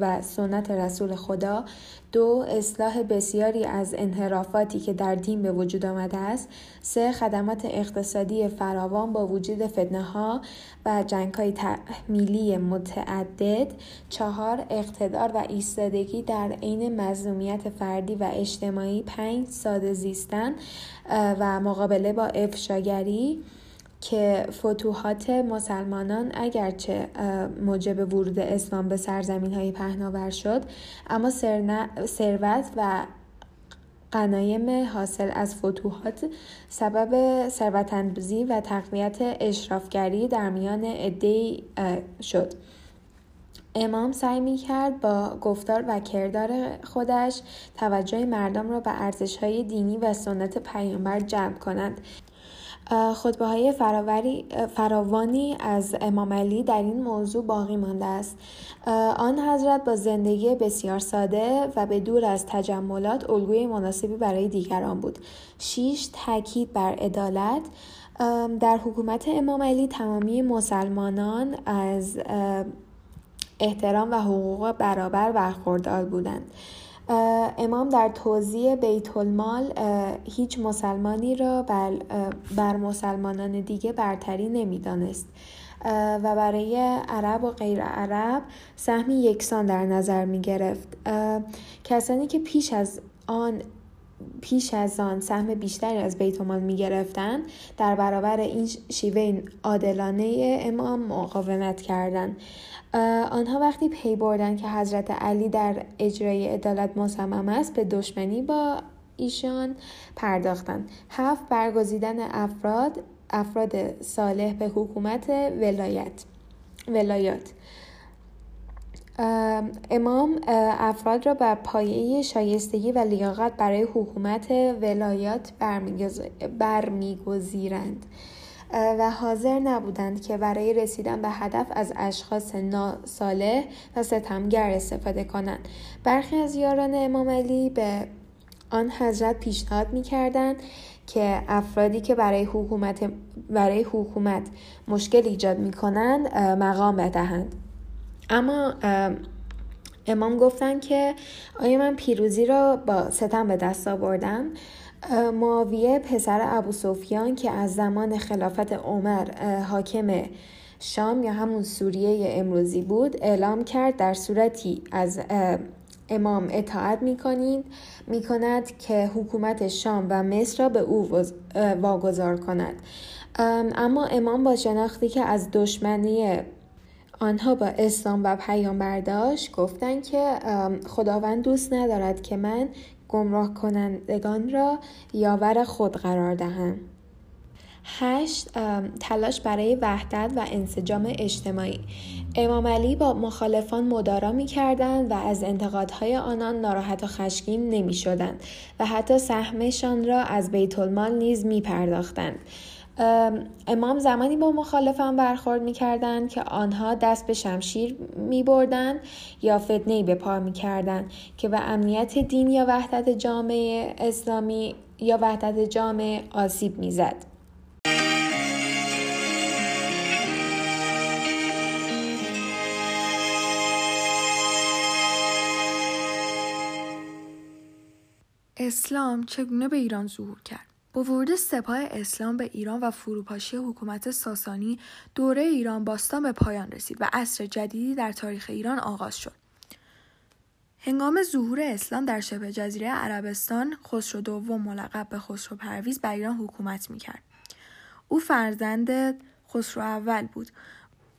[0.00, 1.64] و سنت رسول خدا
[2.12, 6.48] دو اصلاح بسیاری از انحرافاتی که در دین به وجود آمده است.
[6.82, 10.40] سه خدمات اقتصادی فراوان با وجود فتنه ها
[10.86, 13.66] و جنگ های تحمیلی متعدد.
[14.08, 19.02] چهار اقتدار و ایستادگی در عین مظلومیت فردی و اجتماعی.
[19.02, 20.54] پنج ساده زیستن
[21.10, 23.42] و مقابله با افشاگری.
[24.00, 27.08] که فتوحات مسلمانان اگرچه
[27.60, 30.62] موجب ورود اسلام به سرزمین های پهناور شد
[31.10, 31.30] اما
[32.06, 33.06] ثروت و
[34.12, 36.30] قنایم حاصل از فتوحات
[36.68, 41.62] سبب ثروتاندوزی و تقویت اشرافگری در میان عدهای
[42.22, 42.52] شد.
[43.74, 46.50] امام سعی می کرد با گفتار و کردار
[46.84, 47.40] خودش
[47.76, 52.00] توجه مردم را به ارزش های دینی و سنت پیامبر جمع کنند
[53.14, 53.72] خطبه های
[54.74, 58.38] فراوانی از امام علی در این موضوع باقی مانده است.
[59.16, 65.00] آن حضرت با زندگی بسیار ساده و به دور از تجملات الگوی مناسبی برای دیگران
[65.00, 65.18] بود.
[65.58, 67.62] شیش تاکید بر عدالت.
[68.60, 72.18] در حکومت امام علی تمامی مسلمانان از
[73.60, 76.50] احترام و حقوق برابر برخوردار بودند.
[77.08, 79.72] امام در توضیح بیت المال
[80.24, 81.62] هیچ مسلمانی را
[82.56, 85.26] بر, مسلمانان دیگه برتری نمی‌دانست.
[85.84, 86.76] و برای
[87.08, 88.42] عرب و غیر عرب
[88.76, 90.88] سهمی یکسان در نظر می گرفت
[91.84, 93.62] کسانی که پیش از آن
[94.40, 97.40] پیش از آن سهم بیشتری از بیت المال می گرفتن
[97.76, 102.36] در برابر این شیوه عادلانه امام مقاومت کردند.
[103.30, 108.82] آنها وقتی پی بردن که حضرت علی در اجرای عدالت مصمم است به دشمنی با
[109.16, 109.76] ایشان
[110.16, 110.90] پرداختند.
[111.10, 115.28] هفت برگزیدن افراد افراد صالح به حکومت
[115.60, 116.24] ولایت
[116.88, 117.52] ولایات.
[119.90, 120.40] امام
[120.78, 124.50] افراد را بر پایه شایستگی و لیاقت برای حکومت
[124.82, 125.52] ولایات
[126.58, 128.06] برمیگزیرند.
[128.72, 133.64] و حاضر نبودند که برای رسیدن به هدف از اشخاص ناساله
[133.96, 135.68] و ستمگر استفاده کنند.
[136.04, 138.08] برخی از یاران امام علی به
[138.70, 140.56] آن حضرت پیشنهاد می کردند
[141.06, 143.10] که افرادی که برای حکومت,
[143.50, 144.42] برای حکومت
[144.88, 147.54] مشکل ایجاد می کنند مقام بدهند.
[148.30, 148.74] اما
[150.06, 151.14] امام گفتند که
[151.60, 154.46] آیا من پیروزی را با ستم به دست آوردم؟
[155.34, 160.22] معاویه پسر ابو سفیان که از زمان خلافت عمر حاکم
[160.80, 165.20] شام یا همون سوریه امروزی بود اعلام کرد در صورتی از
[166.08, 167.64] امام اطاعت می‌کنید
[168.06, 171.08] می‌کند که حکومت شام و مصر را به او
[171.80, 172.74] واگذار کند.
[173.74, 176.38] اما امام با شناختی که از دشمنی
[177.20, 180.38] آنها با اسلام و پیامبر داشت گفتند که
[180.86, 182.68] خداوند دوست ندارد که من
[183.08, 184.78] گمراه کنندگان را
[185.12, 186.80] یاور خود قرار دهند.
[187.84, 188.48] هشت
[189.00, 191.80] تلاش برای وحدت و انسجام اجتماعی
[192.36, 197.94] امام علی با مخالفان مدارا می کردند و از انتقادهای آنان ناراحت و خشمگین نمی
[197.94, 198.40] شدند
[198.80, 202.38] و حتی سهمشان را از بیت المال نیز می پرداختند.
[202.98, 209.00] امام زمانی با مخالفان برخورد می کردن که آنها دست به شمشیر می بردن
[209.42, 215.18] یا فتنه به پا می کردن که به امنیت دین یا وحدت جامعه اسلامی یا
[215.20, 217.16] وحدت جامعه آسیب می زد.
[228.56, 230.67] اسلام چگونه به ایران ظهور کرد؟
[231.02, 234.78] ورود سپاه اسلام به ایران و فروپاشی حکومت ساسانی
[235.14, 239.32] دوره ایران باستان به پایان رسید و عصر جدیدی در تاریخ ایران آغاز شد.
[240.78, 246.36] هنگام ظهور اسلام در شبه جزیره عربستان خسرو دوم ملقب به خسرو پرویز بر ایران
[246.36, 247.22] حکومت می‌کرد.
[248.08, 248.90] او فرزند
[249.54, 250.48] خسرو اول بود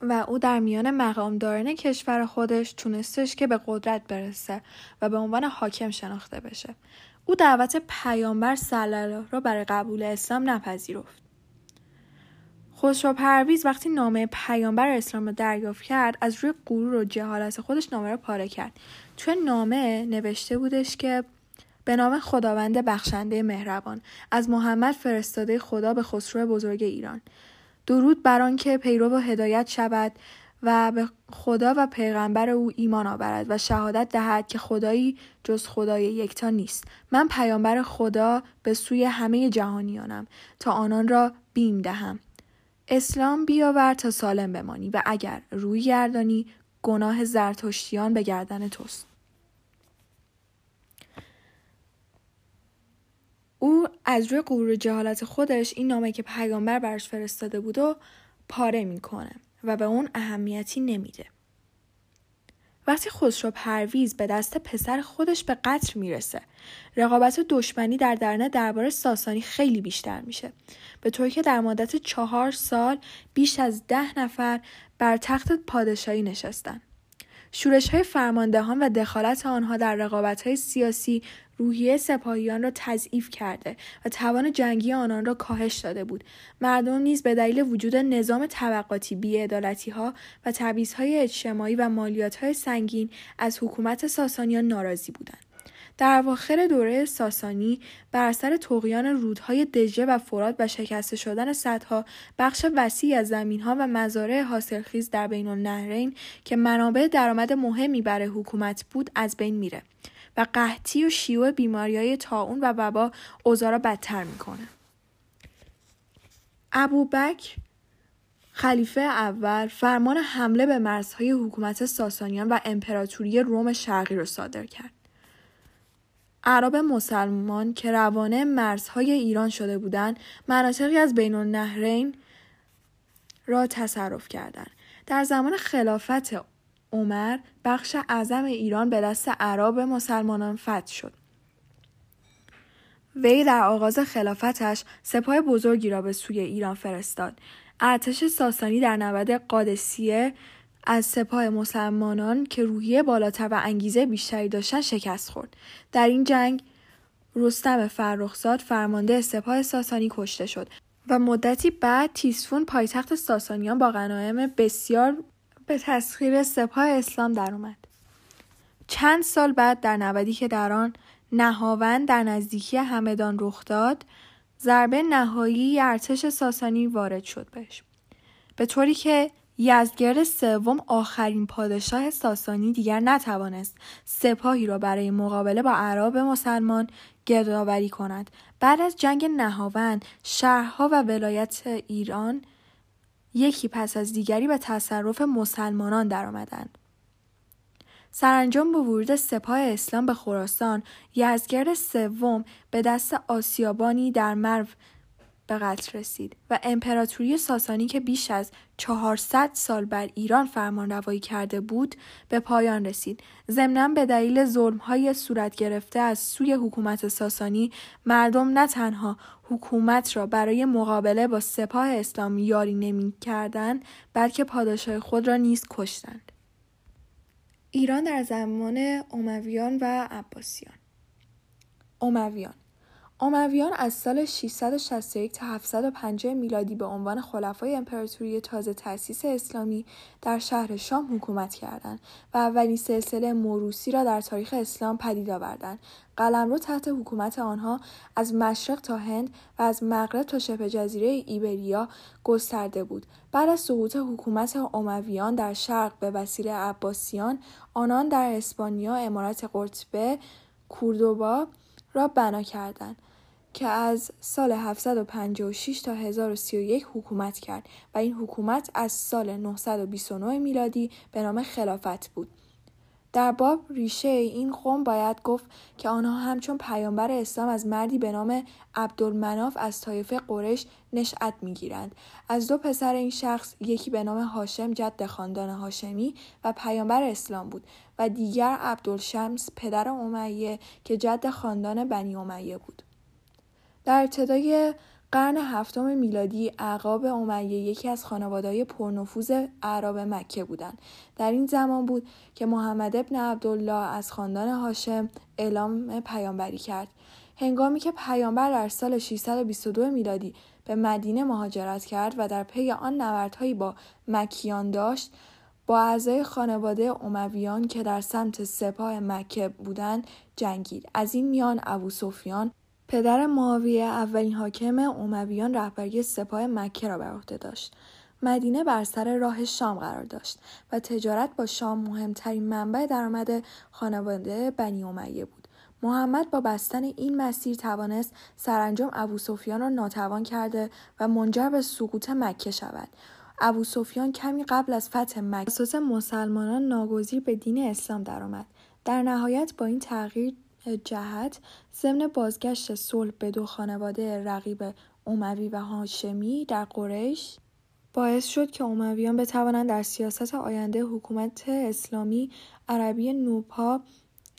[0.01, 4.61] و او در میان مقامداران کشور خودش تونستش که به قدرت برسه
[5.01, 6.75] و به عنوان حاکم شناخته بشه.
[7.25, 11.19] او دعوت پیامبر صلی را برای قبول اسلام نپذیرفت.
[12.81, 17.93] خسرو پرویز وقتی نامه پیامبر اسلام را دریافت کرد از روی غرور و جهالت خودش
[17.93, 18.79] نامه را پاره کرد.
[19.17, 21.23] توی نامه نوشته بودش که
[21.85, 24.01] به نام خداوند بخشنده مهربان
[24.31, 27.21] از محمد فرستاده خدا به خسرو بزرگ ایران.
[27.87, 30.11] درود بر آنکه پیرو و هدایت شود.
[30.63, 36.03] و به خدا و پیغمبر او ایمان آورد و شهادت دهد که خدایی جز خدای
[36.03, 36.83] یکتا نیست.
[37.11, 40.27] من پیامبر خدا به سوی همه جهانیانم.
[40.59, 42.19] تا آنان را بیم دهم.
[42.87, 46.45] اسلام بیاور تا سالم بمانی و اگر روی گردانی
[46.81, 49.07] گناه زرتشتیان به گردن توست.
[53.59, 57.95] او از روی غرور جهالت خودش این نامه که پیامبر برش فرستاده بود و
[58.49, 59.35] پاره می‌کنه.
[59.63, 61.25] و به اون اهمیتی نمیده.
[62.89, 66.41] وقتی خسرو پرویز به دست پسر خودش به قتل می‌رسه
[66.97, 70.51] رقابت و دشمنی در درنه درباره ساسانی خیلی بیشتر میشه
[71.01, 72.97] به طوری که در مدت چهار سال
[73.33, 74.59] بیش از ده نفر
[74.97, 76.81] بر تخت پادشاهی نشستن
[77.51, 81.23] شورش های فرماندهان و دخالت آنها در رقابت های سیاسی
[81.59, 86.23] روحیه سپاهیان را تضعیف کرده و توان جنگی آنان را کاهش داده بود.
[86.61, 90.13] مردم نیز به دلیل وجود نظام طبقاتی بیعدالتی ها
[90.45, 90.53] و
[90.97, 95.49] های اجتماعی و مالیات های سنگین از حکومت ساسانیان ناراضی بودند.
[95.97, 97.79] در اواخر دوره ساسانی
[98.11, 102.05] بر اثر تقیان رودهای دژه و فرات و شکسته شدن سدها
[102.39, 106.13] بخش وسیعی از زمینها و مزارع حاصلخیز در بین النهرین
[106.45, 109.81] که منابع درآمد مهمی برای حکومت بود از بین میره.
[110.43, 113.11] قحطی و شیوع بیماریهای تاون و وبا
[113.43, 114.67] اوضاع را بدتر می‌کنه.
[116.71, 117.55] ابوبکر
[118.51, 124.91] خلیفه اول فرمان حمله به مرزهای حکومت ساسانیان و امپراتوری روم شرقی را صادر کرد.
[126.43, 132.15] عرب مسلمان که روانه مرزهای ایران شده بودند مناطقی از بین النهرین
[133.45, 134.71] را تصرف کردند.
[135.07, 136.33] در زمان خلافت
[136.91, 141.13] عمر بخش اعظم ایران به دست عرب مسلمانان فتح شد.
[143.15, 147.39] وی در آغاز خلافتش سپاه بزرگی را به سوی ایران فرستاد.
[147.79, 150.33] ارتش ساسانی در نبرد قادسیه
[150.87, 155.55] از سپاه مسلمانان که روحیه بالاتر و انگیزه بیشتری داشتند شکست خورد.
[155.91, 156.63] در این جنگ
[157.35, 160.69] رستم فرخزاد فرمانده سپاه ساسانی کشته شد
[161.09, 165.17] و مدتی بعد تیسفون پایتخت ساسانیان با غنایم بسیار
[165.69, 167.75] به تسخیر سپاه اسلام درآمد.
[168.87, 170.93] چند سال بعد در نودی که در آن
[171.31, 174.05] نهاوند در نزدیکی همدان رخ داد
[174.61, 177.83] ضربه نهایی ارتش ساسانی وارد شد بهش
[178.55, 185.71] به طوری که یزدگرد سوم آخرین پادشاه ساسانی دیگر نتوانست سپاهی را برای مقابله با
[185.71, 186.87] عرب مسلمان
[187.25, 188.29] گردآوری کند
[188.59, 192.41] بعد از جنگ نهاوند شهرها و ولایت ایران
[193.33, 196.77] یکی پس از دیگری به تصرف مسلمانان درآمدند.
[198.11, 200.83] سرانجام با ورود سپاه اسلام به خراسان
[201.15, 204.65] یزگرد سوم به دست آسیابانی در مرو
[205.49, 211.61] به قتل رسید و امپراتوری ساسانی که بیش از 400 سال بر ایران فرمانروایی کرده
[211.61, 211.95] بود
[212.29, 213.23] به پایان رسید.
[213.51, 217.71] ضمنا به دلیل ظلمهای صورت گرفته از سوی حکومت ساسانی
[218.05, 223.79] مردم نه تنها حکومت را برای مقابله با سپاه اسلام یاری نمی کردن
[224.13, 226.31] بلکه پادشاه خود را نیز کشتند.
[227.71, 230.75] ایران در زمان امویان و عباسیان.
[232.01, 232.53] امویان
[233.21, 239.85] امویان از سال 661 تا 750 میلادی به عنوان خلفای امپراتوری تازه تأسیس اسلامی
[240.21, 241.99] در شهر شام حکومت کردند
[242.33, 245.79] و اولین سلسله موروسی را در تاریخ اسلام پدید آوردند.
[246.17, 247.79] قلمرو تحت حکومت آنها
[248.15, 249.29] از مشرق تا هند
[249.59, 251.87] و از مغرب تا شبه جزیره ایبریا
[252.23, 253.05] گسترده بود.
[253.31, 257.39] بعد از سقوط حکومت امویان در شرق به وسیله عباسیان،
[257.73, 260.19] آنان در اسپانیا امارت قرطبه
[260.69, 261.47] کوردوبا
[261.93, 262.95] را بنا کردند.
[263.53, 270.91] که از سال 756 تا 1031 حکومت کرد و این حکومت از سال 929 میلادی
[271.11, 272.27] به نام خلافت بود.
[273.13, 275.45] در باب ریشه این قوم باید گفت
[275.77, 278.43] که آنها همچون پیامبر اسلام از مردی به نام
[278.75, 281.95] عبدالمناف از طایفه قرش نشأت می‌گیرند
[282.29, 287.49] از دو پسر این شخص یکی به نام هاشم جد خاندان هاشمی و پیامبر اسلام
[287.49, 287.67] بود
[287.99, 292.83] و دیگر عبدالشمس پدر امیه که جد خاندان بنی امیه بود
[293.85, 294.73] در ابتدای
[295.11, 300.81] قرن هفتم میلادی اعقاب امیه یکی از خانواده‌های پرنفوذ اعراب مکه بودند.
[301.17, 306.87] در این زمان بود که محمد ابن عبدالله از خاندان هاشم اعلام پیامبری کرد.
[307.37, 310.33] هنگامی که پیامبر در سال 622 میلادی
[310.65, 313.75] به مدینه مهاجرت کرد و در پی آن نبردهایی با
[314.07, 315.13] مکیان داشت
[315.65, 320.89] با اعضای خانواده امویان که در سمت سپاه مکه بودند جنگید.
[320.93, 322.51] از این میان ابو سفیان
[322.89, 327.73] پدر معاویه اولین حاکم امویان رهبری سپاه مکه را بر عهده داشت.
[328.23, 330.39] مدینه بر سر راه شام قرار داشت
[330.71, 335.47] و تجارت با شام مهمترین منبع درآمد خانواده بنی امیه بود.
[335.83, 340.69] محمد با بستن این مسیر توانست سرانجام ابو سفیان را ناتوان کرده
[340.99, 342.89] و منجر به سقوط مکه شود.
[343.41, 348.45] ابو سفیان کمی قبل از فتح مکه اساس مسلمانان ناگزیر به دین اسلام درآمد.
[348.85, 350.35] در نهایت با این تغییر
[350.83, 351.39] جهت
[351.81, 354.63] ضمن بازگشت صلح به دو خانواده رقیب
[355.07, 357.37] اموی و هاشمی در قریش
[357.93, 362.29] باعث شد که امویان بتوانند در سیاست آینده حکومت اسلامی
[362.67, 363.81] عربی نوپا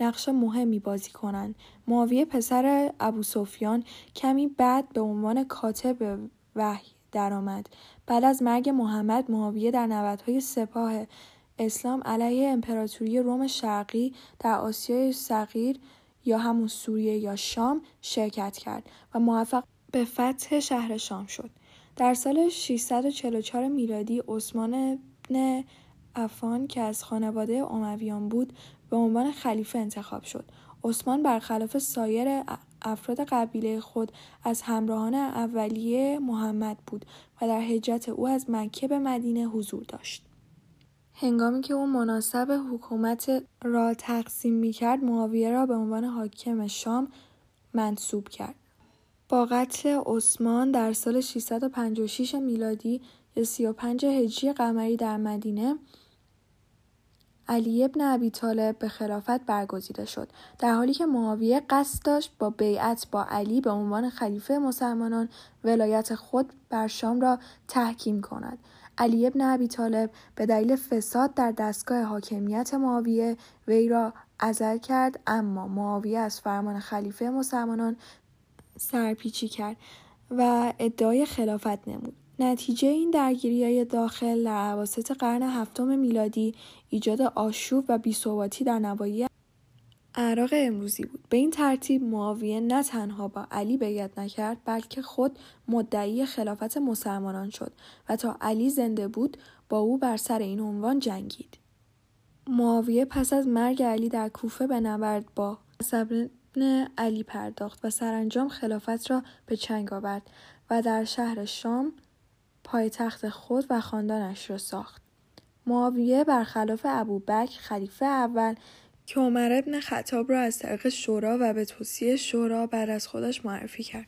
[0.00, 1.54] نقش مهمی بازی کنند.
[1.86, 3.84] معاویه پسر ابو سفیان
[4.16, 6.18] کمی بعد به عنوان کاتب
[6.56, 7.66] وحی درآمد.
[8.06, 10.92] بعد از مرگ محمد معاویه در نبردهای سپاه
[11.58, 15.80] اسلام علیه امپراتوری روم شرقی در آسیای صغیر
[16.24, 21.50] یا همون سوریه یا شام شرکت کرد و موفق به فتح شهر شام شد.
[21.96, 24.98] در سال 644 میلادی عثمان
[25.28, 25.64] بن
[26.16, 28.52] عفان که از خانواده امویان بود
[28.90, 30.44] به عنوان خلیفه انتخاب شد.
[30.84, 32.42] عثمان برخلاف سایر
[32.82, 34.12] افراد قبیله خود
[34.44, 37.06] از همراهان اولیه محمد بود
[37.42, 40.29] و در هجرت او از مکه به مدینه حضور داشت.
[41.22, 47.08] هنگامی که او مناسب حکومت را تقسیم می کرد معاویه را به عنوان حاکم شام
[47.74, 48.54] منصوب کرد.
[49.28, 53.00] با قتل عثمان در سال 656 میلادی
[53.36, 55.76] یا 35 هجری قمری در مدینه
[57.48, 62.50] علی ابن ابی طالب به خلافت برگزیده شد در حالی که معاویه قصد داشت با
[62.50, 65.28] بیعت با علی به عنوان خلیفه مسلمانان
[65.64, 68.58] ولایت خود بر شام را تحکیم کند
[69.00, 73.36] علی ابن ابی طالب به دلیل فساد در دستگاه حاکمیت معاویه
[73.68, 77.96] وی را عزل کرد اما معاویه از فرمان خلیفه مسلمانان
[78.78, 79.76] سرپیچی کرد
[80.30, 82.12] و ادعای خلافت نمود.
[82.38, 86.54] نتیجه این درگیری داخل در عواسط قرن هفتم میلادی
[86.88, 89.29] ایجاد آشوب و بیثباتی در نواحی
[90.14, 95.38] عراق امروزی بود به این ترتیب معاویه نه تنها با علی بیعت نکرد بلکه خود
[95.68, 97.72] مدعی خلافت مسلمانان شد
[98.08, 99.36] و تا علی زنده بود
[99.68, 101.58] با او بر سر این عنوان جنگید
[102.46, 105.58] معاویه پس از مرگ علی در کوفه به نبرد با
[105.92, 110.30] ابن علی پرداخت و سرانجام خلافت را به چنگ آورد
[110.70, 111.92] و در شهر شام
[112.64, 115.02] پایتخت خود و خاندانش را ساخت.
[115.66, 118.54] معاویه برخلاف ابوبکر خلیفه اول
[119.10, 123.44] که عمر ابن خطاب را از طریق شورا و به توصیه شورا بعد از خودش
[123.44, 124.06] معرفی کرد.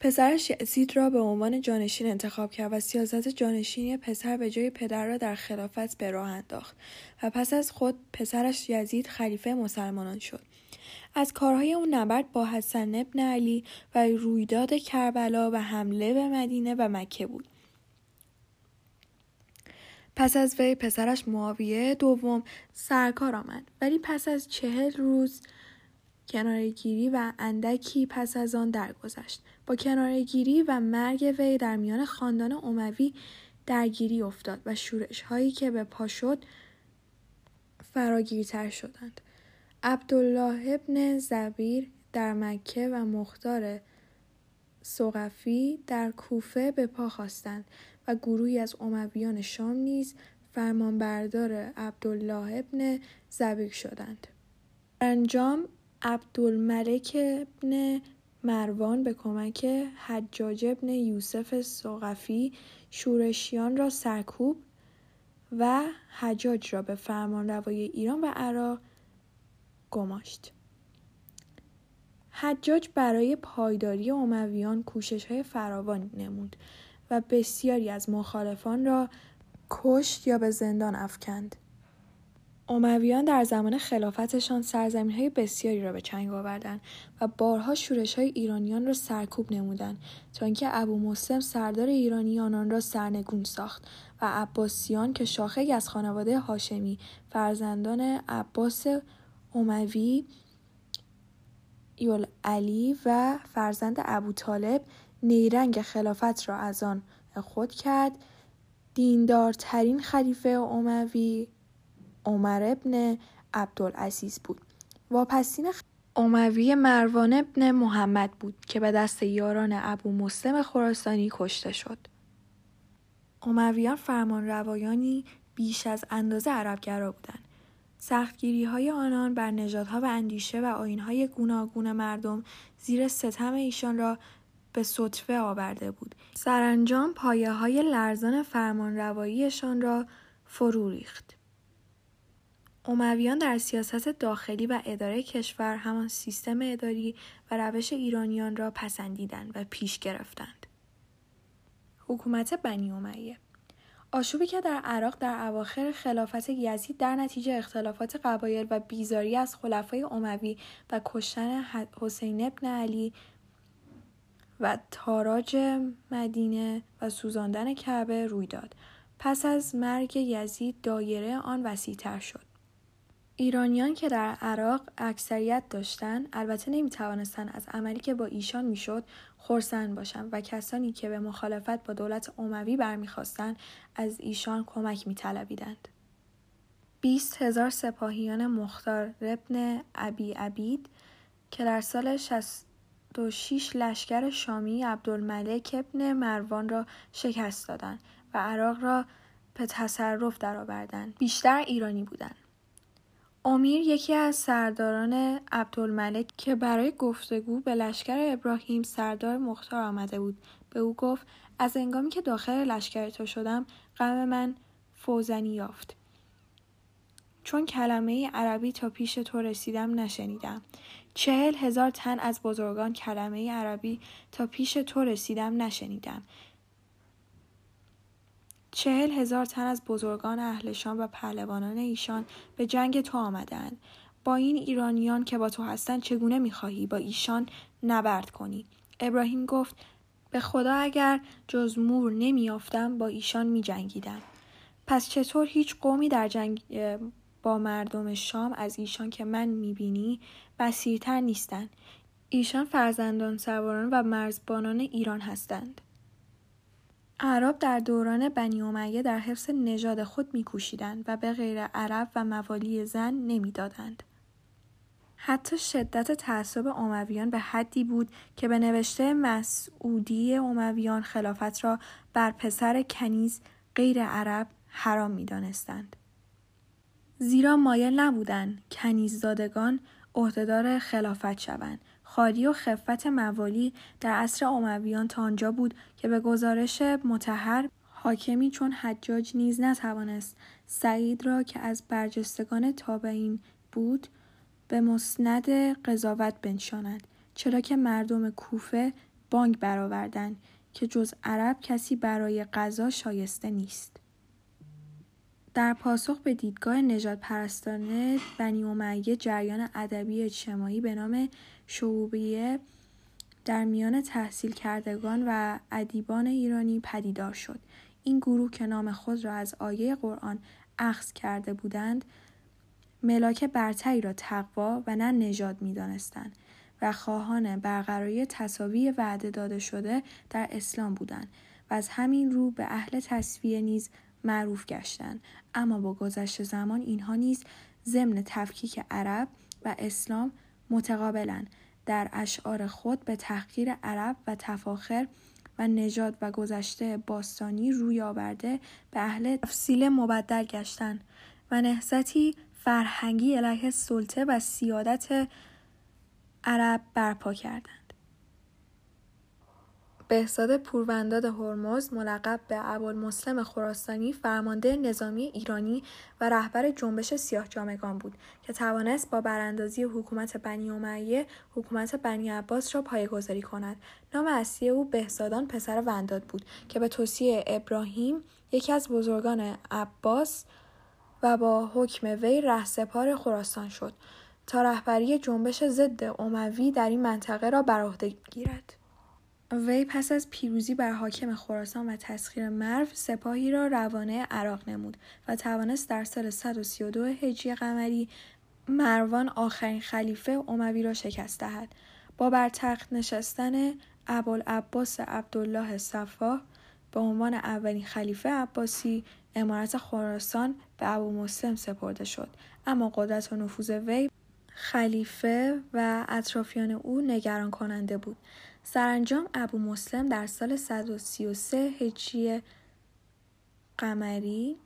[0.00, 5.06] پسرش یزید را به عنوان جانشین انتخاب کرد و سیاست جانشینی پسر به جای پدر
[5.06, 6.76] را در خلافت به راه انداخت
[7.22, 10.40] و پس از خود پسرش یزید خلیفه مسلمانان شد.
[11.14, 13.64] از کارهای اون نبرد با حسن ابن علی
[13.94, 17.48] و رویداد کربلا و حمله به مدینه و مکه بود.
[20.16, 22.42] پس از وی پسرش معاویه دوم
[22.72, 23.70] سرکار آمد.
[23.80, 25.40] ولی پس از چهل روز
[26.28, 29.42] کنارگیری و اندکی پس از آن درگذشت.
[29.66, 33.14] با کنارگیری و مرگ وی در میان خاندان اموی
[33.66, 36.44] درگیری افتاد و شورش هایی که به پا شد
[37.94, 39.20] فراگیرتر شدند.
[39.82, 43.80] عبدالله ابن زبیر در مکه و مختار
[44.82, 47.64] سقفی در کوفه به پا خواستند.
[48.08, 50.14] و گروهی از امویان شام نیز
[50.52, 52.98] فرمانبردار عبدالله ابن
[53.30, 54.26] زبیر شدند.
[55.00, 55.68] انجام
[56.02, 58.00] عبدالملک ابن
[58.44, 59.64] مروان به کمک
[60.06, 62.52] حجاج ابن یوسف سقفی
[62.90, 64.56] شورشیان را سرکوب
[65.58, 65.82] و
[66.18, 68.80] حجاج را به فرمان روای ایران و عراق
[69.90, 70.52] گماشت.
[72.30, 76.56] حجاج برای پایداری امویان کوشش های فراوان نمود
[77.12, 79.08] و بسیاری از مخالفان را
[79.70, 81.56] کشت یا به زندان افکند.
[82.68, 86.80] امویان در زمان خلافتشان سرزمین های بسیاری را به چنگ آوردند
[87.20, 89.98] و بارها شورش های ایرانیان را سرکوب نمودند
[90.34, 93.88] تا اینکه ابو مسلم سردار ایرانیان آن را سرنگون ساخت
[94.22, 96.98] و عباسیان که شاخه از خانواده هاشمی
[97.30, 98.86] فرزندان عباس
[99.54, 100.24] اموی
[101.98, 104.82] یول علی و فرزند ابو طالب
[105.22, 107.02] نیرنگ خلافت را از آن
[107.40, 108.12] خود کرد.
[108.94, 111.48] دیندارترین خلیفه اموی
[112.24, 113.18] عمر ابن
[113.54, 114.60] عبدالعزیز بود.
[115.10, 115.72] واپسین
[116.16, 121.98] اموی مروان ابن محمد بود که به دست یاران ابو مسلم خراسانی کشته شد.
[123.42, 127.44] امویان فرمان روایانی بیش از اندازه عربگرا بودند.
[128.68, 132.44] های آنان بر نژادها و اندیشه و آیین‌های گوناگون مردم
[132.78, 134.18] زیر ستم ایشان را
[134.72, 136.14] به صدفه آورده بود.
[136.34, 140.06] سرانجام های لرزان فرمانرواییشان را
[140.44, 141.36] فرو ریخت.
[142.84, 147.14] امویان در سیاست داخلی و اداره کشور همان سیستم اداری
[147.50, 150.66] و روش ایرانیان را پسندیدند و پیش گرفتند.
[152.08, 153.38] حکومت بنی امیه
[154.14, 159.56] آشوبی که در عراق در اواخر خلافت یزید در نتیجه اختلافات قبایل و بیزاری از
[159.56, 160.56] خلفای اموی
[160.90, 161.64] و کشتن
[162.00, 163.12] حسین ابن علی
[164.62, 165.56] و تاراج
[166.10, 168.76] مدینه و سوزاندن کعبه روی داد.
[169.18, 172.52] پس از مرگ یزید دایره آن وسیعتر شد.
[173.36, 179.04] ایرانیان که در عراق اکثریت داشتند البته نمی توانستند از عملی که با ایشان می‌شد
[179.36, 183.56] خورسند باشند و کسانی که به مخالفت با دولت اموی برمیخواستند
[183.96, 185.88] از ایشان کمک میطلبیدند.
[187.00, 190.88] بیست هزار سپاهیان مختار ابن ابی عبید
[191.50, 192.16] که در سال
[193.12, 198.00] 66 لشکر شامی عبدالملک ابن مروان را شکست دادند
[198.34, 199.04] و عراق را
[199.54, 201.14] به تصرف درآوردند.
[201.18, 202.36] بیشتر ایرانی بودند.
[203.44, 210.38] امیر یکی از سرداران عبدالملک که برای گفتگو به لشکر ابراهیم سردار مختار آمده بود
[210.70, 211.26] به او گفت
[211.58, 213.66] از انگامی که داخل لشکر تو شدم
[213.98, 214.54] غم من
[214.94, 215.96] فوزنی یافت
[217.44, 220.62] چون کلمه عربی تا پیش تو رسیدم نشنیدم
[221.14, 224.00] چهل هزار تن از بزرگان کلمه عربی
[224.32, 226.22] تا پیش تو رسیدم نشنیدم.
[228.70, 232.24] چهل هزار تن از بزرگان اهل شام و پهلوانان ایشان
[232.56, 233.78] به جنگ تو آمدند.
[234.24, 237.48] با این ایرانیان که با تو هستند چگونه می‌خواهی با ایشان
[237.82, 238.64] نبرد کنی؟
[239.00, 239.76] ابراهیم گفت
[240.30, 244.22] به خدا اگر جز مور نمیافتم با ایشان میجنگیدم.
[244.86, 246.62] پس چطور هیچ قومی در جنگ
[247.42, 250.20] با مردم شام از ایشان که من می‌بینی
[250.62, 251.70] بسیرتر نیستند
[252.28, 255.80] ایشان فرزندان سواران و مرزبانان ایران هستند
[257.20, 262.24] اعراب در دوران بنی امیه در حفظ نژاد خود میکوشیدند و به غیر عرب و
[262.24, 264.02] موالی زن نمی‌دادند.
[265.16, 271.78] حتی شدت تعصب امویان به حدی بود که به نوشته مسعودی امویان خلافت را
[272.12, 273.40] بر پسر کنیز
[273.74, 275.96] غیر عرب حرام می‌دانستند.
[277.18, 279.80] زیرا مایل نبودند کنیززادگان
[280.14, 281.80] عهدهدار خلافت شوند.
[282.02, 288.50] خالی و خفت موالی در عصر امویان تا آنجا بود که به گزارش متحر حاکمی
[288.50, 290.36] چون حجاج نیز نتوانست
[290.66, 293.40] سعید را که از برجستگان تابعین
[293.72, 294.06] بود
[294.68, 295.48] به مسند
[295.82, 297.06] قضاوت بنشاند.
[297.34, 298.92] چرا که مردم کوفه
[299.30, 300.36] بانگ برآوردند
[300.74, 303.91] که جز عرب کسی برای قضا شایسته نیست.
[305.54, 311.28] در پاسخ به دیدگاه نجات پرستانه بنی امیه جریان ادبی اجتماعی به نام
[311.66, 312.58] شعوبیه
[313.44, 317.58] در میان تحصیل کردگان و ادیبان ایرانی پدیدار شد.
[318.04, 320.38] این گروه که نام خود را از آیه قرآن
[320.78, 322.04] اخذ کرده بودند
[323.02, 326.36] ملاک برتری را تقوا و نه نژاد می‌دانستند
[326.82, 331.28] و خواهان برقراری تصاوی وعده داده شده در اسلام بودند
[331.70, 333.90] و از همین رو به اهل تصویه نیز
[334.24, 335.20] معروف گشتند
[335.54, 337.44] اما با گذشت زمان اینها نیز
[337.86, 339.28] ضمن تفکیک عرب
[339.64, 340.32] و اسلام
[340.70, 341.44] متقابلا
[341.86, 345.06] در اشعار خود به تحقیر عرب و تفاخر
[345.58, 348.60] و نژاد و گذشته باستانی روی آورده
[348.90, 351.04] به اهل تفصیل مبدل گشتند
[351.50, 355.28] و نهضتی فرهنگی علیه سلطه و سیادت
[356.44, 357.68] عرب برپا کردند.
[360.12, 365.82] بهزاد پورونداد هرمز ملقب به ابوالمسلم خراسانی فرمانده نظامی ایرانی
[366.20, 372.30] و رهبر جنبش سیاه جامگان بود که توانست با براندازی حکومت بنی امیه حکومت بنی
[372.30, 373.76] عباس را پایگذاری کند.
[374.14, 380.44] نام اصلی او بهزادان پسر ونداد بود که به توصیه ابراهیم یکی از بزرگان عباس
[381.22, 383.92] و با حکم وی رهسپار خراسان شد
[384.46, 388.81] تا رهبری جنبش ضد اموی در این منطقه را بر عهده گیرد.
[389.52, 394.96] وی پس از پیروزی بر حاکم خراسان و تسخیر مرو سپاهی را روانه عراق نمود
[395.28, 398.08] و توانست در سال 132 هجری قمری
[398.68, 401.68] مروان آخرین خلیفه اموی را شکست دهد.
[402.18, 403.74] با بر تخت نشستن
[404.06, 406.40] ابوالعباس عبدالله صفاح
[406.92, 412.28] به عنوان اولین خلیفه عباسی امارت خراسان به ابو مسلم سپرده شد.
[412.66, 414.10] ام قدرت و نفوذ وی
[414.54, 418.16] خلیفه و اطرافیان او نگران کننده بود.
[418.64, 422.42] سرانجام ابو مسلم در سال 133 هجری
[423.78, 424.56] قمری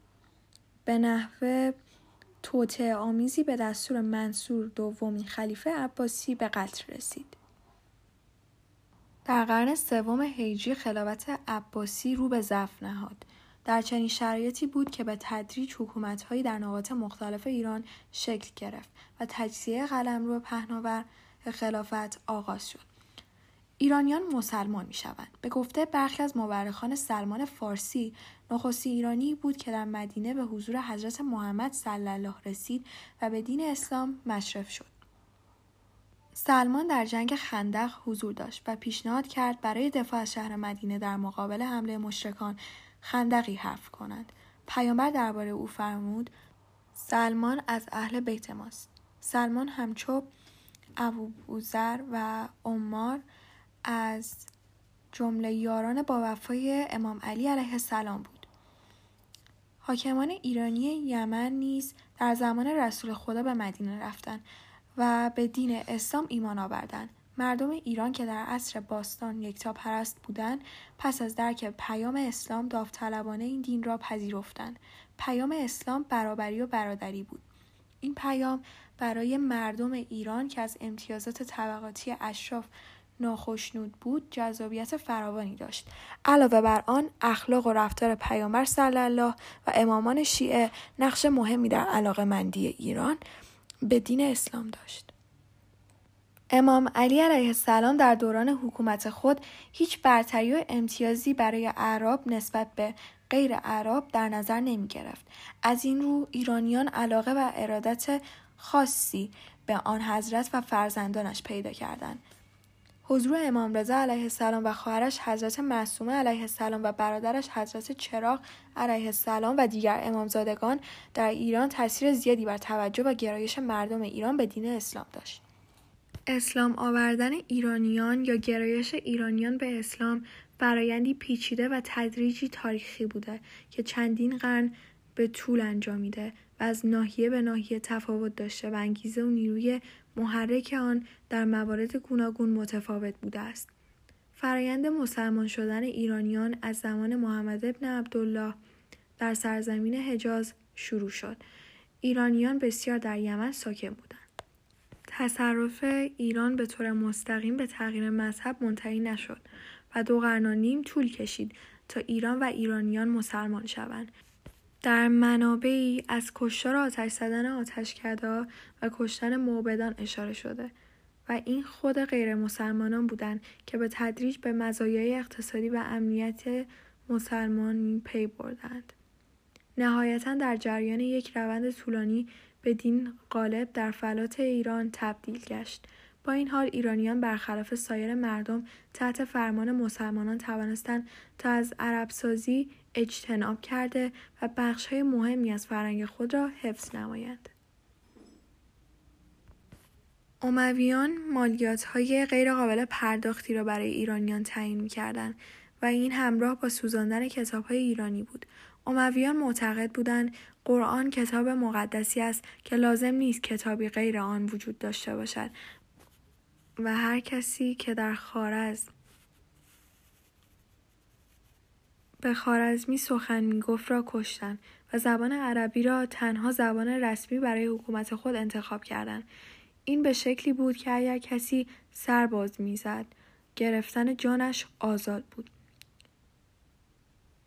[0.85, 1.73] به نحو
[2.43, 7.37] توطعه آمیزی به دستور منصور دومین خلیفه عباسی به قتل رسید.
[9.25, 13.17] در قرن سوم هجری خلافت عباسی رو به ضعف نهاد
[13.65, 18.89] در چنین شرایطی بود که به تدریج حکومتهایی در نقاط مختلف ایران شکل گرفت
[19.21, 21.05] و تجزیه قلمرو پهناور
[21.53, 22.96] خلافت آغاز شد.
[23.79, 25.39] ایرانیان مسلمان می شوند.
[25.41, 28.15] به گفته برخی از مورخان سلمان فارسی
[28.51, 32.87] نخستی ایرانی بود که در مدینه به حضور حضرت محمد صلی الله رسید
[33.23, 34.97] و به دین اسلام مشرف شد.
[36.33, 41.17] سلمان در جنگ خندق حضور داشت و پیشنهاد کرد برای دفاع از شهر مدینه در
[41.17, 42.57] مقابل حمله مشرکان
[43.01, 44.33] خندقی حفر کنند.
[44.67, 46.31] پیامبر درباره او فرمود
[46.95, 48.91] سلمان از اهل بیت ماست.
[49.21, 50.23] سلمان همچو
[50.97, 53.21] ابو بوزر و عمار
[53.87, 54.37] از
[55.13, 58.47] جمله یاران با وفای امام علی علیه السلام بود.
[59.79, 64.45] حاکمان ایرانی یمن نیز در زمان رسول خدا به مدینه رفتند
[64.97, 67.09] و به دین اسلام ایمان آوردند.
[67.39, 70.61] مردم ایران که در عصر باستان یکتا پرست بودند
[70.99, 74.79] پس از درک پیام اسلام داوطلبانه این دین را پذیرفتند.
[75.19, 77.43] پیام اسلام برابری و برادری بود.
[78.01, 78.63] این پیام
[78.99, 82.67] برای مردم ایران که از امتیازات طبقاتی اشراف
[83.21, 85.89] ناخشنود بود جذابیت فراوانی داشت
[86.25, 89.35] علاوه بر آن اخلاق و رفتار پیامبر صلی الله
[89.67, 93.17] و امامان شیعه نقش مهمی در علاقه مندی ایران
[93.83, 95.13] به دین اسلام داشت
[96.51, 99.41] امام علی علیه السلام در دوران حکومت خود
[99.73, 102.95] هیچ برتری و امتیازی برای اعراب نسبت به
[103.31, 105.27] غیر اعراب در نظر نمی گرفت.
[105.63, 108.23] از این رو ایرانیان علاقه و ارادت
[108.57, 109.31] خاصی
[109.67, 112.19] به آن حضرت و فرزندانش پیدا کردند.
[113.09, 118.41] حضور امام رضا علیه السلام و خواهرش حضرت معصومه علیه السلام و برادرش حضرت چراغ
[118.77, 120.81] علیه السلام و دیگر امامزادگان
[121.15, 125.43] در ایران تاثیر زیادی بر توجه و گرایش مردم ایران به دین اسلام داشت.
[126.27, 130.25] اسلام آوردن ایرانیان یا گرایش ایرانیان به اسلام
[130.61, 133.41] فرایندی پیچیده و تدریجی تاریخی بوده
[133.71, 134.75] که چندین قرن
[135.15, 139.81] به طول انجامیده و از ناحیه به ناحیه تفاوت داشته و انگیزه و نیروی
[140.17, 143.69] محرک آن در موارد گوناگون متفاوت بوده است.
[144.35, 148.55] فرایند مسلمان شدن ایرانیان از زمان محمد ابن عبدالله
[149.19, 151.37] در سرزمین حجاز شروع شد.
[152.01, 154.43] ایرانیان بسیار در یمن ساکن بودند.
[155.07, 155.85] تصرف
[156.17, 159.41] ایران به طور مستقیم به تغییر مذهب منتهی نشد
[159.95, 161.53] و دو قرن نیم طول کشید
[161.89, 164.13] تا ایران و ایرانیان مسلمان شوند
[164.83, 168.47] در منابعی از کشتار آتش زدن آتشکدا
[168.83, 170.71] و کشتن معبدان اشاره شده
[171.29, 176.67] و این خود غیر مسلمانان بودند که به تدریج به مزایای اقتصادی و امنیت
[177.09, 178.93] مسلمان پی بردند.
[179.79, 182.29] نهایتا در جریان یک روند طولانی
[182.63, 185.87] به دین غالب در فلات ایران تبدیل گشت
[186.27, 188.65] با این حال ایرانیان برخلاف سایر مردم
[188.95, 191.09] تحت فرمان مسلمانان توانستند
[191.39, 194.13] تا از عربسازی اجتناب کرده
[194.43, 197.49] و های مهمی از فرهنگ خود را حفظ نمایند.
[200.43, 205.35] امویان مالیات های غیرقابل پرداختی را برای ایرانیان تعیین می کردن
[205.83, 208.47] و این همراه با سوزاندن کتاب های ایرانی بود.
[208.87, 215.17] امویان معتقد بودند قرآن کتاب مقدسی است که لازم نیست کتابی غیر آن وجود داشته
[215.17, 215.51] باشد
[216.79, 218.85] و هر کسی که در خارز
[222.21, 224.59] به خارزمی سخن می‌گفت را کشتند
[224.93, 229.25] و زبان عربی را تنها زبان رسمی برای حکومت خود انتخاب کردند
[229.85, 233.07] این به شکلی بود که اگر کسی سرباز می‌زد
[233.57, 235.51] گرفتن جانش آزاد بود.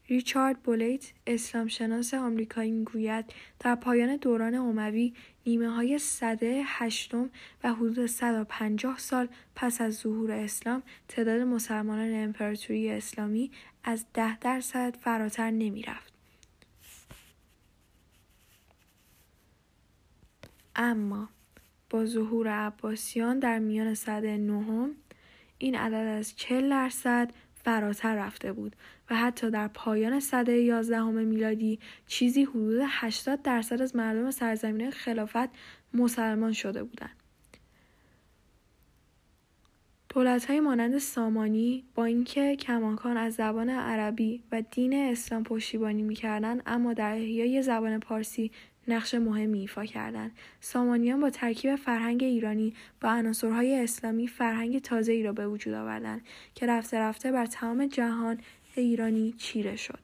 [0.08, 3.26] ریچارد بولیت اسلامشناس آمریکایی می‌گوید
[3.60, 5.14] در پایان دوران اموی
[5.50, 7.30] نیمه های صده هشتم
[7.64, 13.52] و حدود 150 سال پس از ظهور اسلام تعداد مسلمانان امپراتوری اسلامی
[13.84, 16.14] از ده درصد فراتر نمی رفت.
[20.76, 21.30] اما
[21.90, 24.96] با ظهور عباسیان در میان صده نهم
[25.58, 27.34] این عدد از 40 درصد
[27.64, 28.76] فراتر رفته بود
[29.10, 35.50] و حتی در پایان صده یازدهم میلادی چیزی حدود 80 درصد از مردم سرزمین خلافت
[35.94, 37.20] مسلمان شده بودند.
[40.48, 46.94] های مانند سامانی با اینکه کماکان از زبان عربی و دین اسلام پشتیبانی می‌کردند اما
[46.94, 48.52] در احیای زبان پارسی
[48.88, 50.32] نقش مهمی ایفا کردند.
[50.60, 56.22] سامانیان با ترکیب فرهنگ ایرانی با عناصرهای اسلامی فرهنگ ای را به وجود آوردند
[56.56, 58.40] که رفته رفته بر تمام جهان
[58.76, 60.00] ایرانی چیره شد.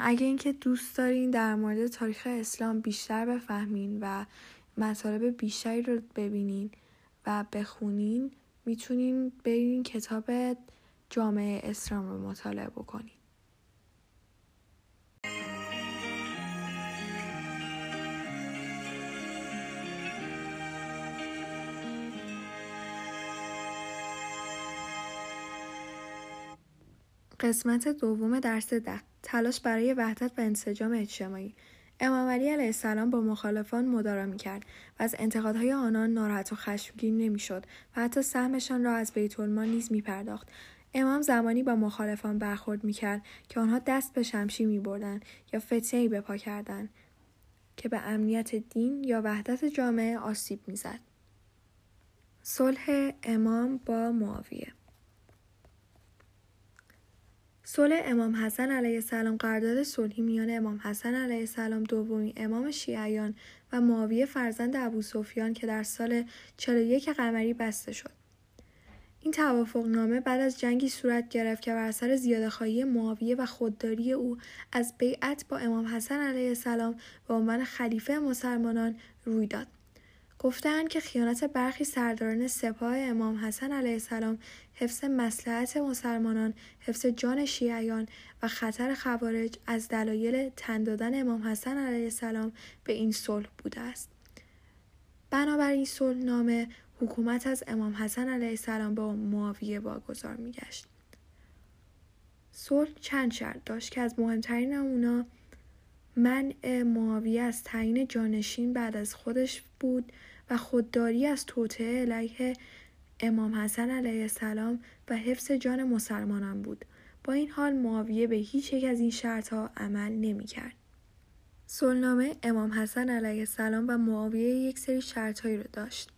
[0.00, 4.24] اگه اینکه دوست دارین در مورد تاریخ اسلام بیشتر بفهمین و
[4.76, 6.70] مطالب بیشتری رو ببینین
[7.26, 8.30] و بخونین
[8.66, 10.30] می‌تونین برین کتاب
[11.10, 13.21] جامعه اسلام رو مطالعه بکنین.
[27.42, 29.00] قسمت دوم درس ده.
[29.22, 31.54] تلاش برای وحدت و انسجام اجتماعی.
[32.00, 34.62] امام علی علیه السلام با مخالفان مدارا می‌کرد
[34.98, 37.66] و از انتقادهای آنان ناراحت و خشمگین نمی‌شد
[37.96, 40.48] و حتی سهمشان را از بیت نیز میپرداخت.
[40.94, 46.20] امام زمانی با مخالفان برخورد می‌کرد که آنها دست به شمشیر میبردند یا فتنهای به
[46.20, 46.88] پا کردند
[47.76, 51.00] که به امنیت دین یا وحدت جامعه آسیب می‌زد.
[52.42, 54.72] صلح امام با معاویه.
[57.74, 63.34] صلح امام حسن علیه السلام قرارداد صلحی میان امام حسن علیه السلام دومین امام شیعیان
[63.72, 66.24] و معاویه فرزند ابو سفیان که در سال
[66.56, 68.10] 41 قمری بسته شد.
[69.20, 74.12] این توافق نامه بعد از جنگی صورت گرفت که بر اثر زیادهخواهی معاویه و خودداری
[74.12, 74.38] او
[74.72, 76.96] از بیعت با امام حسن علیه السلام
[77.28, 79.66] به عنوان خلیفه مسلمانان روی داد.
[80.42, 84.38] گفتند که خیانت برخی سرداران سپاه امام حسن علیه السلام
[84.74, 88.08] حفظ مسلحت مسلمانان حفظ جان شیعیان
[88.42, 92.52] و خطر خوارج از دلایل تن دادن امام حسن علیه السلام
[92.84, 94.08] به این صلح بوده است.
[95.30, 96.68] بنابراین صلح نامه
[97.00, 100.86] حکومت از امام حسن علیه السلام با معاویه واگذار میگشت.
[102.52, 105.24] صلح چند شرط داشت که از مهمترین اونا
[106.16, 110.12] منع معاویه از تعیین جانشین بعد از خودش بود.
[110.56, 112.56] خودداری از توطعه علیه
[113.20, 116.84] امام حسن علیه السلام و حفظ جان مسلمانان بود.
[117.24, 120.74] با این حال معاویه به هیچ یک از این شرطها عمل نمی‌کرد.
[121.66, 126.10] سلنامه امام حسن علیه السلام و معاویه یک سری شرطهایی رو داشت.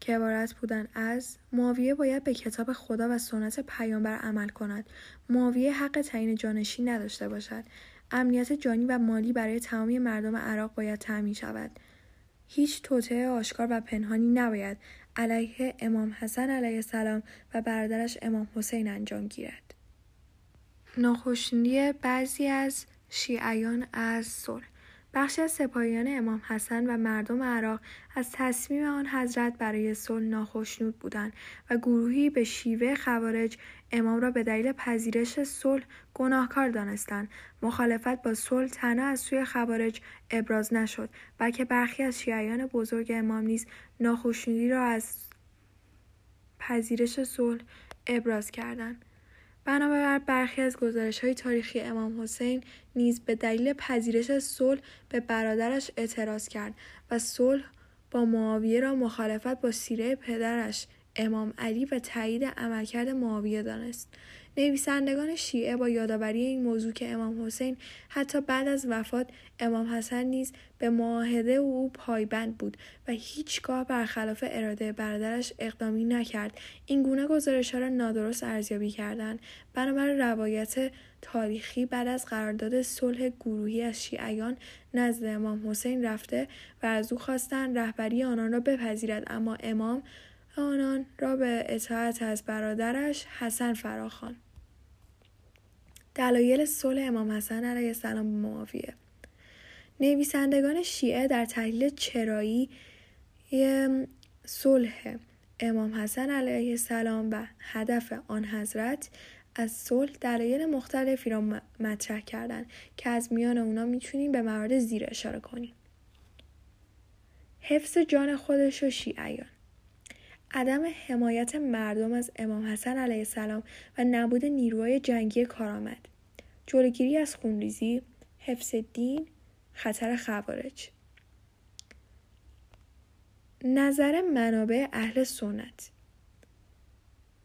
[0.00, 4.84] که عبارت بودن از معاویه باید به کتاب خدا و سنت پیامبر عمل کند.
[5.28, 7.64] معاویه حق تعیین جانشین نداشته باشد.
[8.10, 11.70] امنیت جانی و مالی برای تمامی مردم عراق باید تأمین شود.
[12.54, 14.76] هیچ توطعه آشکار و پنهانی نباید
[15.16, 17.22] علیه امام حسن علیه السلام
[17.54, 19.74] و برادرش امام حسین انجام گیرد.
[20.96, 24.64] ناخشنودی بعضی از شیعیان از صلح
[25.14, 27.80] بخشی از سپاهیان امام حسن و مردم عراق
[28.16, 31.32] از تصمیم آن حضرت برای صلح ناخشنود بودند
[31.70, 33.58] و گروهی به شیوه خوارج
[33.92, 35.84] امام را به دلیل پذیرش صلح
[36.14, 37.28] گناهکار دانستند.
[37.62, 40.00] مخالفت با صلح تنها از سوی خوارج
[40.30, 43.66] ابراز نشد بلکه برخی از شیعیان بزرگ امام نیز
[44.00, 45.16] ناخشنودی را از
[46.58, 47.62] پذیرش صلح
[48.06, 49.04] ابراز کردند.
[49.64, 52.62] بنابر برخی از گزارش های تاریخی امام حسین
[52.96, 56.74] نیز به دلیل پذیرش صلح به برادرش اعتراض کرد
[57.10, 57.64] و صلح
[58.10, 60.86] با معاویه را مخالفت با سیره پدرش
[61.16, 64.08] امام علی و تایید عملکرد معاویه دانست.
[64.56, 67.76] نویسندگان شیعه با یادآوری این موضوع که امام حسین
[68.08, 69.30] حتی بعد از وفات
[69.60, 72.76] امام حسن نیز به معاهده او پایبند بود
[73.08, 76.60] و هیچگاه برخلاف اراده برادرش اقدامی نکرد.
[76.86, 79.40] این گونه گزارش ها را نادرست ارزیابی کردند.
[79.74, 80.92] بنابر روایت
[81.22, 84.56] تاریخی بعد از قرارداد صلح گروهی از شیعیان
[84.94, 86.48] نزد امام حسین رفته
[86.82, 89.24] و از او خواستند رهبری آنان را بپذیرد.
[89.26, 90.02] اما امام
[90.56, 94.36] آنان را به اطاعت از برادرش حسن فراخوان.
[96.14, 98.94] دلایل صلح امام حسن علیه السلام به معاویه.
[100.00, 102.70] نویسندگان شیعه در تحلیل چرایی
[104.46, 105.16] صلح
[105.60, 109.10] امام حسن علیه السلام و هدف آن حضرت
[109.54, 115.04] از صلح دلایل مختلفی را مطرح کردند که از میان اونا می‌تونیم به موارد زیر
[115.08, 115.72] اشاره کنیم.
[117.60, 119.46] حفظ جان خودش و شیعیان.
[120.54, 123.62] عدم حمایت مردم از امام حسن علیه السلام
[123.98, 126.08] و نبود نیروهای جنگی کارآمد.
[126.66, 128.02] جلوگیری از خونریزی
[128.38, 129.26] حفظ دین
[129.72, 130.90] خطر خوارج
[133.64, 135.90] نظر منابع اهل سنت.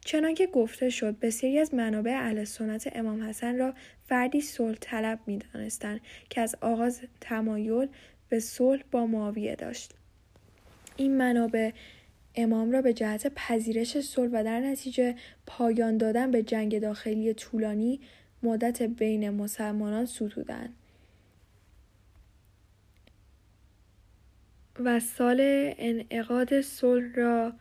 [0.05, 3.74] چنانکه گفته شد بسیاری از منابع اهل سنت امام حسن را
[4.08, 5.99] فردی صلح طلب می دانستن
[6.30, 7.88] که از آغاز تمایل
[8.30, 9.93] به صلح با معاویه داشت.
[10.97, 11.72] این منابع
[12.38, 15.15] امام را به جهت پذیرش صلح و در نتیجه
[15.45, 17.99] پایان دادن به جنگ داخلی طولانی
[18.43, 20.73] مدت بین مسلمانان ستودند.
[24.79, 25.38] و سال
[25.77, 27.53] انعقاد صلح را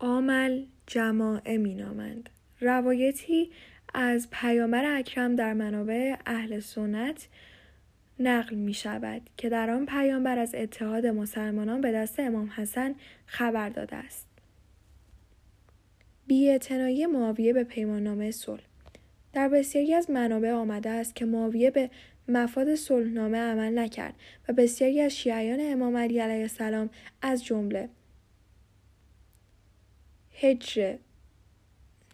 [0.00, 2.30] عامل جماعه مینامند.
[2.60, 3.50] روایتی
[3.94, 7.28] از پیامبر اکرم در منابع اهل سنت
[8.18, 12.94] نقل می شود که در آن پیامبر از اتحاد مسلمانان به دست امام حسن
[13.26, 14.26] خبر داده است.
[16.26, 18.62] بیاعتنایی معاویه به پیماننامه صلح
[19.32, 21.90] در بسیاری از منابع آمده است که معاویه به
[22.28, 24.14] مفاد صلحنامه عمل نکرد
[24.48, 26.90] و بسیاری از شیعیان امام علی علیه السلام
[27.22, 27.88] از جمله
[30.40, 30.96] هجر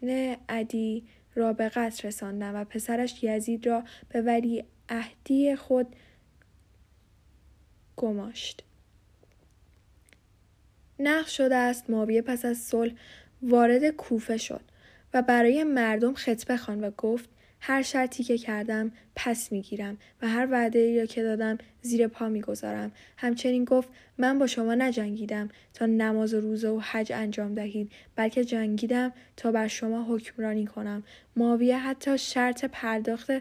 [0.01, 1.03] نه عدی
[1.35, 4.63] را به قتل رساندند و پسرش یزید را به ولی
[4.93, 5.95] عهدی خود
[7.97, 8.63] گماشت.
[10.99, 12.93] نقل شده است ماویه پس از صلح
[13.41, 14.61] وارد کوفه شد
[15.13, 17.29] و برای مردم خطبه خواند و گفت
[17.65, 22.29] هر شرطی که کردم پس می‌گیرم و هر وعده ای را که دادم زیر پا
[22.29, 27.91] می‌گذارم همچنین گفت من با شما نجنگیدم تا نماز و روزه و حج انجام دهید
[28.15, 31.03] بلکه جنگیدم تا بر شما حکمرانی کنم
[31.35, 33.31] ماویه حتی شرط پرداخت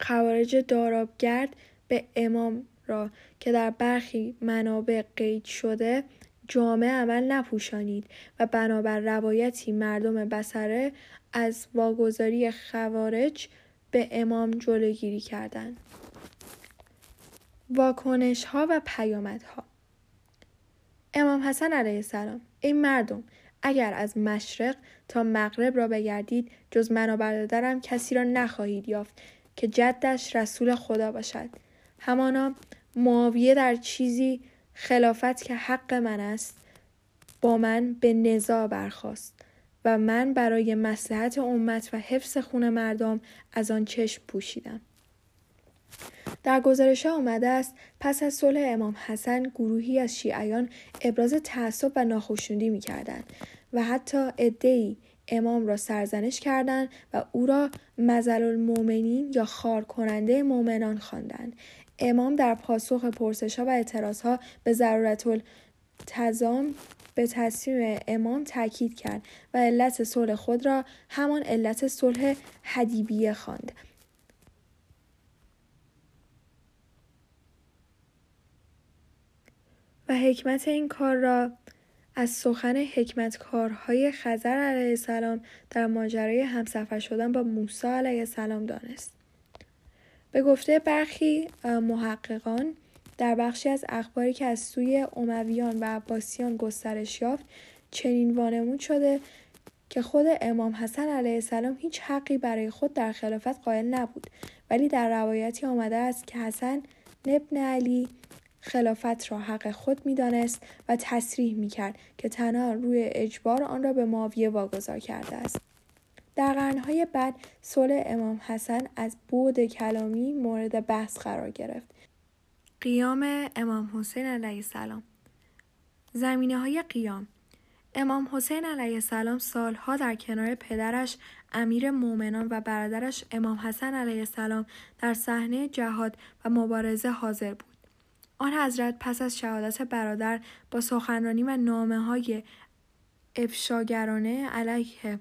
[0.00, 1.56] خوارج دارابگرد
[1.88, 6.04] به امام را که در برخی منابع قید شده
[6.48, 8.06] جامعه عمل نپوشانید
[8.40, 10.92] و بنابر روایتی مردم بسره
[11.32, 13.48] از واگذاری خوارج
[13.90, 15.76] به امام جلوگیری کردند.
[17.70, 19.64] واکنش ها و پیامدها
[21.14, 23.24] امام حسن علیه السلام ای مردم
[23.62, 24.76] اگر از مشرق
[25.08, 29.22] تا مغرب را بگردید جز من و برادرم کسی را نخواهید یافت
[29.56, 31.48] که جدش رسول خدا باشد
[31.98, 32.54] همانا
[32.96, 34.40] معاویه در چیزی
[34.74, 36.56] خلافت که حق من است
[37.40, 39.34] با من به نزا برخواست
[39.84, 43.20] و من برای مسلحت امت و حفظ خون مردم
[43.52, 44.80] از آن چشم پوشیدم.
[46.42, 50.68] در گزارش آمده است پس از صلح امام حسن گروهی از شیعیان
[51.00, 53.24] ابراز تعصب و ناخشنودی می‌کردند
[53.72, 54.96] و حتی عدهای
[55.28, 61.56] امام را سرزنش کردند و او را مزل المؤمنین یا خار کننده مؤمنان خواندند.
[61.98, 66.74] امام در پاسخ پرسشها و اعتراضها به ضرورت التزام
[67.14, 69.22] به تصمیم امام تاکید کرد
[69.54, 73.72] و علت صلح خود را همان علت صلح حدیبیه خواند.
[80.08, 81.50] و حکمت این کار را
[82.16, 85.40] از سخن حکمتکارهای خزر علیه السلام
[85.70, 89.12] در ماجرای همسفر شدن با موسی علیه السلام دانست.
[90.32, 92.74] به گفته برخی محققان
[93.18, 97.44] در بخشی از اخباری که از سوی امویان و عباسیان گسترش یافت
[97.90, 99.20] چنین وانمود شده
[99.90, 104.26] که خود امام حسن علیه السلام هیچ حقی برای خود در خلافت قائل نبود
[104.70, 106.82] ولی در روایتی آمده است که حسن
[107.26, 108.08] ابن علی
[108.66, 114.04] خلافت را حق خود می‌دانست و تصریح می‌کرد که تنها روی اجبار آن را به
[114.04, 115.60] معاویه واگذار کرده است.
[116.36, 121.94] در قرنهای بعد صلح امام حسن از بود کلامی مورد بحث قرار گرفت.
[122.80, 125.02] قیام امام حسین علیه السلام.
[126.12, 127.26] زمینه های قیام.
[127.94, 131.16] امام حسین علیه السلام سالها در کنار پدرش
[131.52, 134.66] امیر مؤمنان و برادرش امام حسن علیه السلام
[134.98, 137.73] در صحنه جهاد و مبارزه حاضر بود.
[138.38, 142.42] آن حضرت پس از شهادت برادر با سخنرانی و نامه های
[143.36, 145.20] افشاگرانه علیه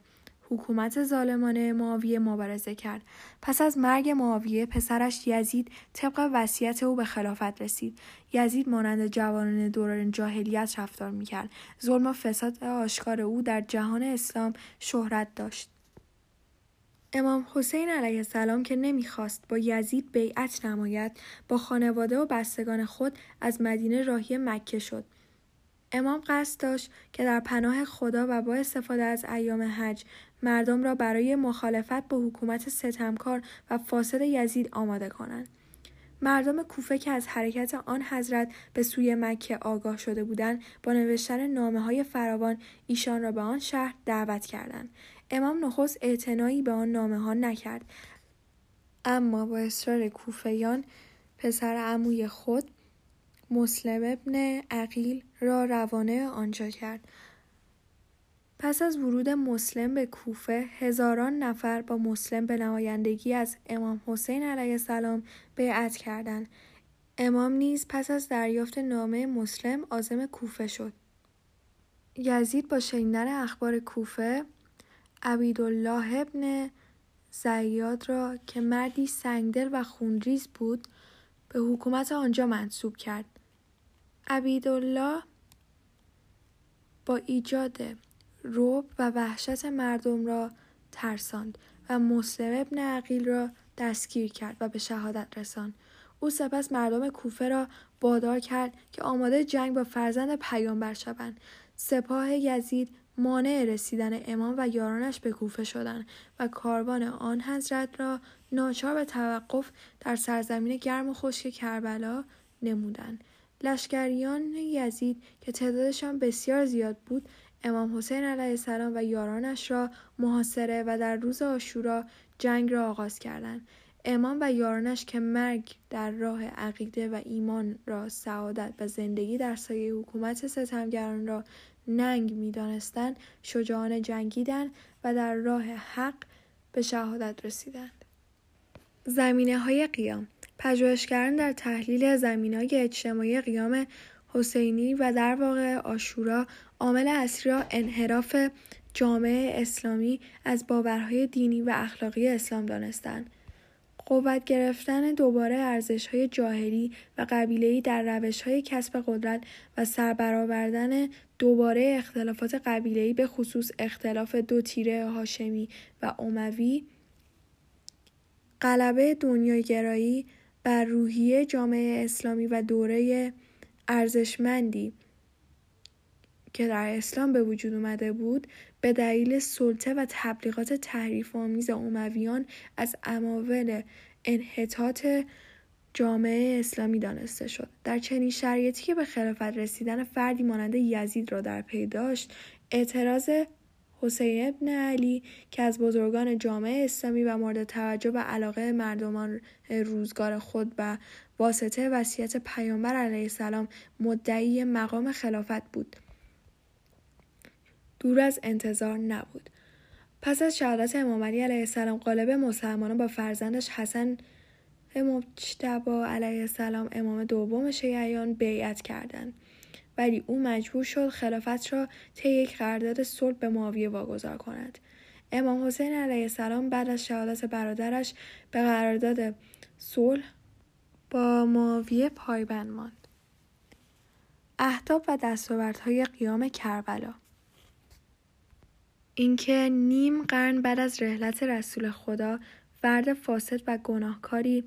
[0.49, 3.01] حکومت ظالمانه معاویه مبارزه کرد.
[3.41, 7.99] پس از مرگ معاویه پسرش یزید طبق وصیت او به خلافت رسید.
[8.33, 11.49] یزید مانند جوانان دوران جاهلیت رفتار می‌کرد.
[11.81, 15.72] ظلم و فساد آشکار او در جهان اسلام شهرت داشت.
[17.15, 21.11] امام حسین علیه السلام که نمی‌خواست با یزید بیعت نماید
[21.47, 25.05] با خانواده و بستگان خود از مدینه راهی مکه شد
[25.91, 30.03] امام قصد داشت که در پناه خدا و با استفاده از ایام حج
[30.43, 35.47] مردم را برای مخالفت با حکومت ستمکار و فاسد یزید آماده کنند.
[36.21, 41.47] مردم کوفه که از حرکت آن حضرت به سوی مکه آگاه شده بودند با نوشتن
[41.47, 42.57] نامه های فراوان
[42.87, 44.89] ایشان را به آن شهر دعوت کردند
[45.35, 47.85] امام نخست اعتنایی به آن نامه ها نکرد.
[49.05, 50.83] اما با اصرار کوفیان
[51.37, 52.71] پسر عموی خود
[53.51, 57.07] مسلم ابن عقیل را روانه آنجا کرد.
[58.59, 64.43] پس از ورود مسلم به کوفه هزاران نفر با مسلم به نمایندگی از امام حسین
[64.43, 65.23] علیه السلام
[65.55, 66.47] بیعت کردند.
[67.17, 70.93] امام نیز پس از دریافت نامه مسلم عازم کوفه شد.
[72.15, 74.45] یزید با شنیدن اخبار کوفه
[75.23, 76.69] عبیدالله ابن
[77.31, 80.87] زیاد را که مردی سنگدل و خونریز بود
[81.49, 83.25] به حکومت آنجا منصوب کرد.
[84.27, 85.23] عبیدالله
[87.05, 87.77] با ایجاد
[88.43, 90.51] روب و وحشت مردم را
[90.91, 91.57] ترساند
[91.89, 95.73] و مسلم ابن عقیل را دستگیر کرد و به شهادت رساند.
[96.19, 97.67] او سپس مردم کوفه را
[98.01, 101.39] وادار کرد که آماده جنگ با فرزند پیامبر شوند.
[101.75, 106.05] سپاه یزید مانع رسیدن امام و یارانش به کوفه شدند
[106.39, 108.19] و کاروان آن حضرت را
[108.51, 112.23] ناچار به توقف در سرزمین گرم و خشک کربلا
[112.61, 113.23] نمودند
[113.63, 117.29] لشکریان یزید که تعدادشان بسیار زیاد بود
[117.63, 119.89] امام حسین علیه السلام و یارانش را
[120.19, 122.05] محاصره و در روز آشورا
[122.39, 123.67] جنگ را آغاز کردند.
[124.05, 129.55] امام و یارانش که مرگ در راه عقیده و ایمان را سعادت و زندگی در
[129.55, 131.43] سایه حکومت ستمگران را
[131.87, 134.71] ننگ می‌دانستند شجاعانه جنگیدند
[135.03, 136.15] و در راه حق
[136.71, 138.05] به شهادت رسیدند.
[139.05, 140.27] زمینه های قیام
[140.59, 143.87] پژوهشگران در تحلیل زمین های اجتماعی قیام
[144.33, 146.47] حسینی و در واقع آشورا
[146.79, 148.35] عامل اصلی را انحراف
[148.93, 153.29] جامعه اسلامی از باورهای دینی و اخلاقی اسلام دانستند.
[154.05, 159.43] قوت گرفتن دوباره ارزش های جاهلی و قبیله‌ای در روش های کسب قدرت
[159.77, 161.07] و سربرآوردن
[161.43, 165.69] دوباره اختلافات قبیله‌ای به خصوص اختلاف دو تیره هاشمی
[166.01, 166.83] و اموی
[168.61, 170.25] غلبه دنیاگرایی
[170.63, 173.33] بر روحیه جامعه اسلامی و دوره
[173.87, 174.93] ارزشمندی
[176.53, 178.47] که در اسلام به وجود اومده بود
[178.81, 182.45] به دلیل سلطه و تبلیغات تحریف آمیز امویان
[182.77, 183.81] از عوامل
[184.25, 185.07] انحطاط
[185.93, 187.69] جامعه اسلامی دانسته شد.
[187.83, 192.33] در چنین شرایطی که به خلافت رسیدن فردی مانند یزید را در پی داشت
[192.71, 193.29] اعتراض
[194.01, 200.39] حسین ابن علی که از بزرگان جامعه اسلامی و مورد توجه و علاقه مردمان روزگار
[200.39, 200.97] خود و
[201.39, 203.67] واسطه وصیت پیامبر علیه السلام
[203.99, 205.95] مدعی مقام خلافت بود.
[207.99, 209.49] دور از انتظار نبود.
[210.21, 214.17] پس از شهادت امام علی علیه السلام غالب مسلمانان با فرزندش حسن
[215.01, 219.33] مجتبا علیه السلام امام دوم شیعیان بیعت کردند.
[219.97, 224.79] ولی او مجبور شد خلافت را طی یک قرارداد صلح به معاویه واگذار کند.
[225.31, 228.13] امام حسین علیه السلام بعد از شهادت برادرش
[228.51, 229.35] به قرارداد
[229.77, 230.23] صلح
[231.09, 233.07] با معاویه پایبند ماند.
[234.59, 237.13] اهداف و دستاوردهای قیام کربلا.
[239.15, 242.39] اینکه نیم قرن بعد از رحلت رسول خدا
[242.81, 244.63] فرد فاسد و گناهکاری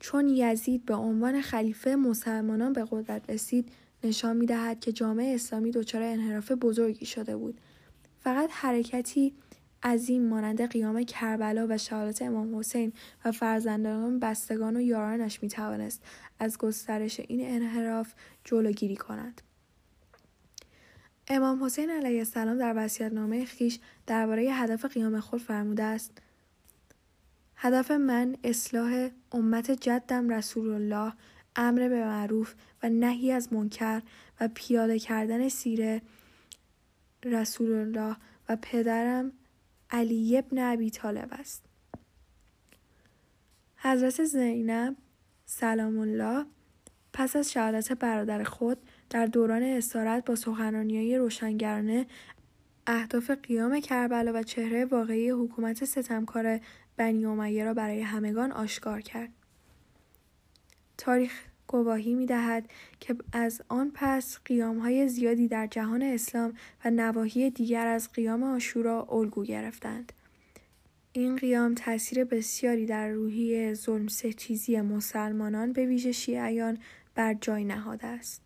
[0.00, 3.68] چون یزید به عنوان خلیفه مسلمانان به قدرت رسید
[4.04, 7.60] نشان می دهد که جامعه اسلامی دچار انحراف بزرگی شده بود
[8.20, 9.34] فقط حرکتی
[9.82, 12.92] عظیم مانند قیام کربلا و شهادت امام حسین
[13.24, 16.02] و فرزندان بستگان و یارانش می توانست
[16.38, 18.14] از گسترش این انحراف
[18.44, 19.42] جلوگیری کند.
[21.28, 26.18] امام حسین علیه السلام در نامه خیش درباره هدف قیام خود فرموده است
[27.64, 31.12] هدف من اصلاح امت جدم رسول الله
[31.56, 34.02] امر به معروف و نهی از منکر
[34.40, 36.02] و پیاده کردن سیره
[37.24, 38.16] رسول الله
[38.48, 39.32] و پدرم
[39.90, 41.64] علی ابن ابی طالب است.
[43.76, 44.96] حضرت زینب
[45.46, 46.46] سلام الله
[47.12, 48.78] پس از شهادت برادر خود
[49.10, 52.06] در دوران استارت با های روشنگرانه
[52.86, 56.60] اهداف قیام کربلا و چهره واقعی حکومت ستمکار
[56.96, 59.30] بنی امیه را برای همگان آشکار کرد.
[60.98, 61.32] تاریخ
[61.66, 62.68] گواهی می دهد
[63.00, 68.42] که از آن پس قیام های زیادی در جهان اسلام و نواحی دیگر از قیام
[68.42, 70.12] آشورا الگو گرفتند.
[71.12, 76.78] این قیام تاثیر بسیاری در روحی ظلم ستیزی مسلمانان به ویژه شیعیان
[77.14, 78.43] بر جای نهاده است.